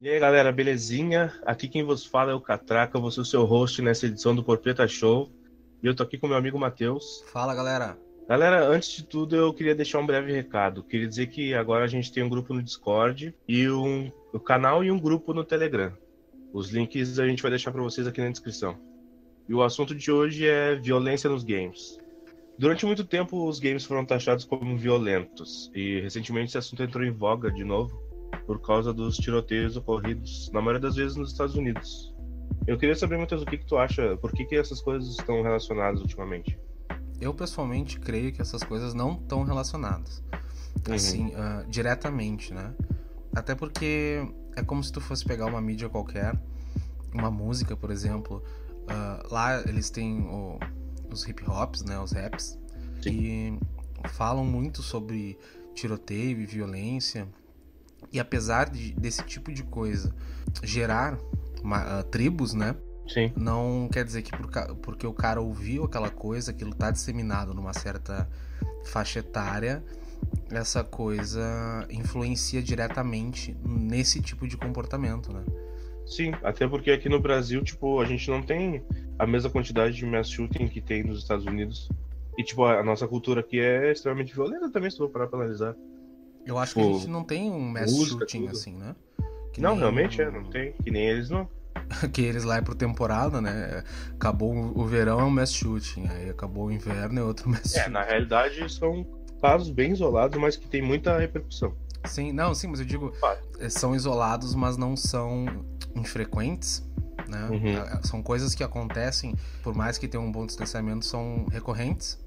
E 0.00 0.08
aí 0.08 0.20
galera, 0.20 0.52
belezinha? 0.52 1.32
Aqui 1.44 1.66
quem 1.66 1.82
vos 1.82 2.06
fala 2.06 2.30
é 2.30 2.34
o 2.34 2.40
Catraca, 2.40 3.00
vou 3.00 3.10
ser 3.10 3.20
o 3.20 3.24
seu 3.24 3.44
host 3.44 3.82
nessa 3.82 4.06
edição 4.06 4.32
do 4.32 4.44
Porpeta 4.44 4.86
Show. 4.86 5.28
E 5.82 5.88
eu 5.88 5.94
tô 5.94 6.04
aqui 6.04 6.16
com 6.16 6.28
meu 6.28 6.36
amigo 6.36 6.56
Matheus. 6.56 7.24
Fala 7.32 7.52
galera. 7.52 7.98
Galera, 8.28 8.64
antes 8.68 8.92
de 8.92 9.02
tudo 9.02 9.34
eu 9.34 9.52
queria 9.52 9.74
deixar 9.74 9.98
um 9.98 10.06
breve 10.06 10.32
recado. 10.32 10.84
Queria 10.84 11.08
dizer 11.08 11.26
que 11.26 11.52
agora 11.52 11.84
a 11.84 11.88
gente 11.88 12.12
tem 12.12 12.22
um 12.22 12.28
grupo 12.28 12.54
no 12.54 12.62
Discord 12.62 13.34
e 13.48 13.68
um, 13.68 14.08
um 14.32 14.38
canal 14.38 14.84
e 14.84 14.90
um 14.92 15.00
grupo 15.00 15.34
no 15.34 15.42
Telegram. 15.42 15.92
Os 16.52 16.70
links 16.70 17.18
a 17.18 17.26
gente 17.26 17.42
vai 17.42 17.50
deixar 17.50 17.72
para 17.72 17.82
vocês 17.82 18.06
aqui 18.06 18.20
na 18.20 18.30
descrição. 18.30 18.78
E 19.48 19.54
o 19.54 19.64
assunto 19.64 19.96
de 19.96 20.12
hoje 20.12 20.46
é 20.46 20.76
violência 20.76 21.28
nos 21.28 21.42
games. 21.42 21.98
Durante 22.56 22.86
muito 22.86 23.02
tempo 23.02 23.48
os 23.48 23.58
games 23.58 23.84
foram 23.84 24.04
taxados 24.04 24.44
como 24.44 24.76
violentos 24.76 25.72
e 25.74 26.00
recentemente 26.00 26.50
esse 26.50 26.58
assunto 26.58 26.84
entrou 26.84 27.04
em 27.04 27.10
voga 27.10 27.50
de 27.50 27.64
novo 27.64 28.07
por 28.46 28.60
causa 28.60 28.92
dos 28.92 29.16
tiroteios 29.16 29.76
ocorridos, 29.76 30.50
na 30.52 30.60
maioria 30.60 30.80
das 30.80 30.96
vezes, 30.96 31.16
nos 31.16 31.32
Estados 31.32 31.54
Unidos. 31.54 32.14
Eu 32.66 32.78
queria 32.78 32.94
saber, 32.94 33.18
Matheus, 33.18 33.42
o 33.42 33.46
que, 33.46 33.58
que 33.58 33.66
tu 33.66 33.76
acha, 33.76 34.16
por 34.16 34.32
que, 34.32 34.44
que 34.44 34.56
essas 34.56 34.80
coisas 34.80 35.10
estão 35.10 35.42
relacionadas 35.42 36.00
ultimamente? 36.00 36.58
Eu 37.20 37.34
pessoalmente 37.34 37.98
creio 37.98 38.32
que 38.32 38.40
essas 38.40 38.62
coisas 38.62 38.94
não 38.94 39.12
estão 39.12 39.42
relacionadas. 39.42 40.22
Uhum. 40.86 40.94
Assim, 40.94 41.26
uh, 41.28 41.68
diretamente, 41.68 42.54
né? 42.54 42.72
Até 43.34 43.54
porque 43.54 44.26
é 44.56 44.62
como 44.62 44.82
se 44.82 44.92
tu 44.92 45.00
fosse 45.00 45.24
pegar 45.24 45.46
uma 45.46 45.60
mídia 45.60 45.88
qualquer, 45.88 46.38
uma 47.12 47.30
música, 47.30 47.76
por 47.76 47.90
exemplo. 47.90 48.42
Uh, 48.84 49.32
lá 49.32 49.60
eles 49.62 49.90
têm 49.90 50.20
o, 50.20 50.58
os 51.10 51.26
hip 51.26 51.42
hops, 51.48 51.82
né? 51.84 51.98
Os 51.98 52.12
raps. 52.12 52.58
Sim. 53.02 53.58
Que 54.02 54.08
falam 54.08 54.44
muito 54.44 54.82
sobre 54.82 55.38
tiroteio 55.74 56.40
e 56.40 56.46
violência. 56.46 57.28
E 58.12 58.18
apesar 58.18 58.70
de, 58.70 58.92
desse 58.92 59.22
tipo 59.24 59.52
de 59.52 59.62
coisa 59.62 60.14
gerar 60.62 61.18
uma, 61.62 62.00
uh, 62.00 62.04
tribos, 62.04 62.54
né? 62.54 62.74
Sim. 63.06 63.32
Não 63.36 63.88
quer 63.90 64.04
dizer 64.04 64.22
que 64.22 64.30
por, 64.30 64.50
porque 64.76 65.06
o 65.06 65.12
cara 65.12 65.40
ouviu 65.40 65.84
aquela 65.84 66.10
coisa, 66.10 66.50
aquilo 66.50 66.74
tá 66.74 66.90
disseminado 66.90 67.54
numa 67.54 67.72
certa 67.72 68.28
faixa 68.84 69.20
etária, 69.20 69.82
essa 70.50 70.82
coisa 70.82 71.86
influencia 71.90 72.62
diretamente 72.62 73.56
nesse 73.64 74.20
tipo 74.20 74.46
de 74.46 74.56
comportamento, 74.56 75.32
né? 75.32 75.44
Sim, 76.06 76.32
até 76.42 76.66
porque 76.66 76.90
aqui 76.90 77.08
no 77.08 77.20
Brasil, 77.20 77.62
tipo, 77.62 78.00
a 78.00 78.04
gente 78.06 78.30
não 78.30 78.42
tem 78.42 78.82
a 79.18 79.26
mesma 79.26 79.50
quantidade 79.50 79.94
de 79.94 80.06
mass 80.06 80.30
shooting 80.30 80.68
que 80.68 80.80
tem 80.80 81.02
nos 81.02 81.18
Estados 81.18 81.44
Unidos. 81.44 81.88
E, 82.38 82.42
tipo, 82.42 82.64
a 82.64 82.82
nossa 82.82 83.06
cultura 83.06 83.40
aqui 83.40 83.60
é 83.60 83.92
extremamente 83.92 84.34
violenta 84.34 84.70
também, 84.70 84.90
se 84.90 84.96
for 84.96 85.10
parar 85.10 85.26
pra 85.26 85.40
analisar. 85.40 85.76
Eu 86.48 86.56
acho 86.56 86.74
que 86.74 86.80
a 86.80 86.84
gente 86.84 87.08
não 87.08 87.22
tem 87.22 87.50
um 87.50 87.60
mass 87.60 87.92
música, 87.92 88.20
shooting 88.20 88.46
tudo. 88.46 88.52
assim, 88.52 88.72
né? 88.72 88.96
Que 89.52 89.60
não, 89.60 89.76
realmente 89.76 90.22
é, 90.22 90.30
não 90.30 90.44
tem. 90.44 90.72
Que 90.82 90.90
nem 90.90 91.06
eles 91.06 91.28
não. 91.28 91.46
que 92.10 92.22
eles 92.22 92.42
lá 92.42 92.56
é 92.56 92.62
por 92.62 92.74
temporada, 92.74 93.38
né? 93.38 93.84
Acabou 94.14 94.54
o 94.74 94.86
verão 94.86 95.20
é 95.20 95.24
um 95.24 95.30
mass 95.30 95.52
shooting, 95.52 96.06
aí 96.08 96.30
acabou 96.30 96.66
o 96.66 96.72
inverno 96.72 97.20
é 97.20 97.22
outro 97.22 97.50
mass 97.50 97.64
shooting. 97.64 97.80
É, 97.80 97.88
na 97.90 98.02
realidade 98.02 98.72
são 98.72 99.06
casos 99.42 99.68
bem 99.68 99.92
isolados, 99.92 100.40
mas 100.40 100.56
que 100.56 100.66
tem 100.66 100.80
muita 100.80 101.18
repercussão. 101.18 101.74
Sim, 102.06 102.32
não, 102.32 102.54
sim, 102.54 102.68
mas 102.68 102.80
eu 102.80 102.86
digo, 102.86 103.12
ah. 103.22 103.36
são 103.68 103.94
isolados, 103.94 104.54
mas 104.54 104.78
não 104.78 104.96
são 104.96 105.44
infrequentes, 105.94 106.82
né? 107.28 107.48
Uhum. 107.50 107.76
É, 107.76 108.00
são 108.04 108.22
coisas 108.22 108.54
que 108.54 108.64
acontecem, 108.64 109.34
por 109.62 109.74
mais 109.74 109.98
que 109.98 110.08
tenham 110.08 110.24
um 110.24 110.32
bom 110.32 110.46
distanciamento, 110.46 111.04
são 111.04 111.46
recorrentes. 111.50 112.18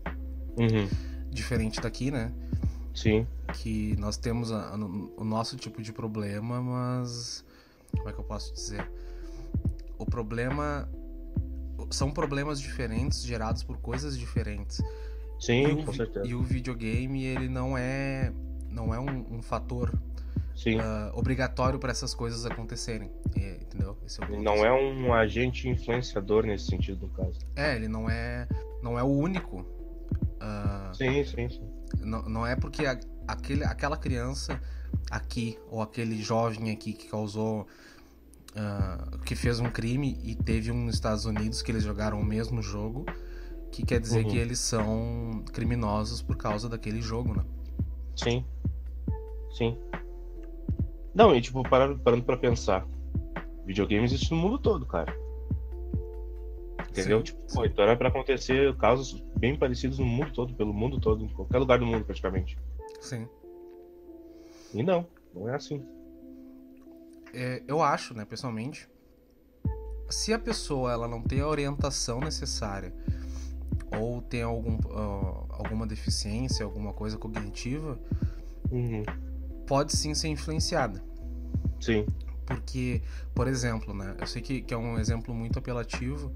Uhum. 0.58 0.88
Diferente 1.32 1.82
daqui, 1.82 2.12
né? 2.12 2.32
Sim. 2.94 3.26
Que 3.54 3.96
nós 3.98 4.18
temos 4.18 4.52
a, 4.52 4.70
a, 4.70 4.76
o 4.76 5.24
nosso 5.24 5.58
tipo 5.58 5.82
de 5.82 5.92
problema, 5.92 6.62
mas. 6.62 7.44
Como 7.96 8.10
é 8.10 8.14
que 8.14 8.20
eu 8.20 8.24
posso 8.24 8.54
dizer? 8.54 8.90
O 9.98 10.06
problema. 10.06 10.90
São 11.90 12.12
problemas 12.12 12.60
diferentes 12.62 13.24
gerados 13.24 13.64
por 13.64 13.78
coisas 13.78 14.18
diferentes. 14.18 14.82
Sim, 15.40 15.84
com 15.84 15.92
certeza. 15.94 16.28
E 16.28 16.36
o 16.36 16.44
videogame, 16.44 17.24
ele 17.26 17.50
não 17.50 17.78
é. 17.78 18.32
Não 18.70 18.94
é 18.94 19.00
um, 19.00 19.36
um 19.36 19.42
fator 19.42 19.94
uh, 20.70 21.18
obrigatório 21.18 21.80
para 21.80 21.92
essas 21.92 22.14
coisas 22.14 22.46
acontecerem. 22.46 23.12
entendeu? 23.36 23.98
É 24.20 24.38
não 24.38 24.66
é 24.66 24.72
um 24.72 25.14
agente 25.14 25.68
influenciador 25.68 26.46
nesse 26.46 26.68
sentido, 26.68 27.08
no 27.08 27.14
caso. 27.14 27.40
É, 27.56 27.76
ele 27.76 27.88
não 27.88 28.10
é. 28.10 28.48
Não 28.82 28.98
é 28.98 29.04
o 29.04 29.08
único. 29.08 29.62
Uh, 29.62 30.96
sim, 30.96 31.24
sim, 31.24 31.50
sim. 31.50 31.72
Não, 32.00 32.22
não 32.24 32.48
é 32.48 32.56
porque 32.56 32.86
a, 32.86 33.00
aquele, 33.32 33.64
aquela 33.64 33.98
criança 33.98 34.60
aqui, 35.10 35.58
ou 35.70 35.82
aquele 35.82 36.22
jovem 36.22 36.72
aqui 36.72 36.94
que 36.94 37.08
causou. 37.08 37.68
Uh, 38.52 39.18
que 39.20 39.34
fez 39.34 39.62
um 39.62 39.70
crime 39.70 40.20
e 40.26 40.36
teve 40.36 40.74
um 40.74 40.86
nos 40.86 40.96
Estados 40.96 41.24
Unidos 41.24 41.62
que 41.62 41.72
eles 41.72 41.84
jogaram 41.84 42.20
o 42.20 42.26
mesmo 42.26 42.62
jogo, 42.62 43.06
que 43.72 43.86
quer 43.86 43.98
dizer 43.98 44.26
uhum. 44.26 44.30
que 44.30 44.38
eles 44.38 44.60
são 44.60 45.42
criminosos 45.54 46.22
por 46.22 46.36
causa 46.36 46.68
daquele 46.68 47.02
jogo, 47.02 47.34
né? 47.34 47.46
Sim. 48.14 48.44
Sim. 49.58 49.78
Não, 51.16 51.34
e 51.34 51.42
tipo, 51.42 51.64
parando, 51.64 52.00
parando 52.00 52.24
pra 52.24 52.36
pensar. 52.36 52.86
Videogames 53.66 54.12
existe 54.12 54.32
no 54.32 54.38
mundo 54.38 54.58
todo, 54.58 54.86
cara. 54.86 55.16
Entendeu? 56.90 57.20
Sim, 57.20 57.24
tipo, 57.24 57.40
pô, 57.54 57.66
então 57.66 57.86
era 57.86 57.96
pra 57.96 58.10
acontecer 58.10 58.76
casos 58.76 59.24
bem 59.38 59.56
parecidos 59.56 59.98
no 59.98 60.06
mundo 60.06 60.32
todo, 60.34 60.54
pelo 60.54 60.74
mundo 60.74 61.00
todo, 61.00 61.24
em 61.24 61.30
qualquer 61.30 61.58
lugar 61.58 61.80
do 61.80 61.86
mundo 61.86 62.04
praticamente. 62.04 62.58
Sim. 63.02 63.28
E 64.74 64.82
não, 64.82 65.06
não 65.34 65.50
é 65.50 65.56
assim. 65.56 65.84
É, 67.34 67.62
eu 67.68 67.82
acho, 67.82 68.14
né, 68.14 68.24
pessoalmente, 68.24 68.90
se 70.10 70.34
a 70.34 70.40
pessoa 70.40 70.92
ela 70.92 71.08
não 71.08 71.22
tem 71.22 71.42
a 71.42 71.48
orientação 71.48 72.20
necessária 72.20 72.94
ou 73.98 74.22
tem 74.22 74.44
algum, 74.44 74.76
uh, 74.76 75.46
alguma 75.50 75.86
deficiência, 75.86 76.64
alguma 76.64 76.94
coisa 76.94 77.18
cognitiva, 77.18 78.00
uhum. 78.70 79.04
pode 79.66 79.96
sim 79.96 80.14
ser 80.14 80.30
influenciada. 80.30 81.04
Sim. 81.80 82.06
Porque, 82.46 83.02
por 83.34 83.48
exemplo, 83.48 83.94
né, 83.94 84.16
eu 84.20 84.28
sei 84.28 84.42
que, 84.42 84.62
que 84.62 84.74
é 84.74 84.78
um 84.78 85.00
exemplo 85.00 85.34
muito 85.34 85.60
apelativo, 85.60 86.32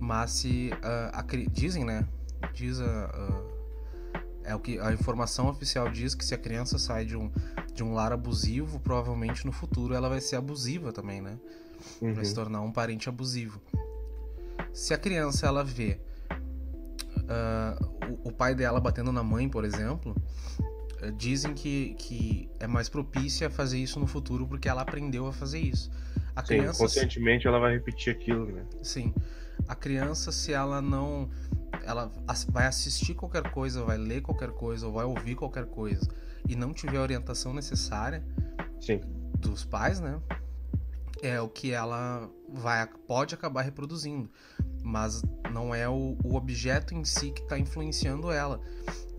mas 0.00 0.30
se 0.32 0.70
uh, 0.72 1.50
dizem, 1.50 1.84
né? 1.84 2.06
Diz 2.52 2.80
a, 2.80 2.84
uh, 2.84 3.57
é 4.48 4.54
o 4.54 4.58
que 4.58 4.78
a 4.78 4.92
informação 4.92 5.48
oficial 5.48 5.90
diz 5.90 6.14
que 6.14 6.24
se 6.24 6.34
a 6.34 6.38
criança 6.38 6.78
sai 6.78 7.04
de 7.04 7.14
um, 7.14 7.30
de 7.74 7.84
um 7.84 7.92
lar 7.92 8.12
abusivo, 8.12 8.80
provavelmente 8.80 9.44
no 9.44 9.52
futuro 9.52 9.94
ela 9.94 10.08
vai 10.08 10.20
ser 10.20 10.36
abusiva 10.36 10.90
também, 10.90 11.20
né? 11.20 11.38
Uhum. 12.00 12.14
Vai 12.14 12.24
se 12.24 12.34
tornar 12.34 12.62
um 12.62 12.72
parente 12.72 13.08
abusivo. 13.08 13.60
Se 14.72 14.94
a 14.94 14.98
criança 14.98 15.46
ela 15.46 15.62
vê 15.62 16.00
uh, 17.18 18.16
o, 18.24 18.28
o, 18.28 18.32
pai 18.32 18.54
dela 18.54 18.80
batendo 18.80 19.12
na 19.12 19.22
mãe, 19.22 19.48
por 19.48 19.64
exemplo, 19.64 20.16
dizem 21.16 21.52
que, 21.52 21.94
que 21.98 22.48
é 22.58 22.66
mais 22.66 22.88
propícia 22.88 23.48
a 23.48 23.50
fazer 23.50 23.78
isso 23.78 24.00
no 24.00 24.06
futuro 24.06 24.46
porque 24.46 24.68
ela 24.68 24.80
aprendeu 24.80 25.26
a 25.26 25.32
fazer 25.32 25.60
isso. 25.60 25.90
A 26.34 26.40
Sim, 26.40 26.46
criança, 26.58 26.78
conscientemente 26.78 27.46
ela 27.46 27.58
vai 27.58 27.74
repetir 27.74 28.14
aquilo, 28.14 28.46
né? 28.46 28.64
Sim 28.82 29.12
a 29.68 29.74
criança, 29.74 30.32
se 30.32 30.52
ela 30.52 30.80
não. 30.80 31.28
Ela 31.88 32.12
vai 32.50 32.66
assistir 32.66 33.14
qualquer 33.14 33.50
coisa, 33.50 33.82
vai 33.82 33.96
ler 33.96 34.20
qualquer 34.20 34.50
coisa, 34.50 34.86
ou 34.86 34.92
vai 34.92 35.06
ouvir 35.06 35.34
qualquer 35.34 35.64
coisa, 35.64 36.06
e 36.46 36.54
não 36.54 36.74
tiver 36.74 36.98
a 36.98 37.00
orientação 37.00 37.54
necessária 37.54 38.22
Sim. 38.78 39.00
dos 39.38 39.64
pais, 39.64 39.98
né? 39.98 40.20
É 41.22 41.40
o 41.40 41.48
que 41.48 41.72
ela 41.72 42.30
vai 42.50 42.86
pode 43.06 43.34
acabar 43.34 43.62
reproduzindo. 43.62 44.30
Mas 44.82 45.22
não 45.50 45.74
é 45.74 45.88
o, 45.88 46.18
o 46.22 46.36
objeto 46.36 46.94
em 46.94 47.04
si 47.06 47.30
que 47.30 47.40
está 47.40 47.58
influenciando 47.58 48.30
ela. 48.30 48.60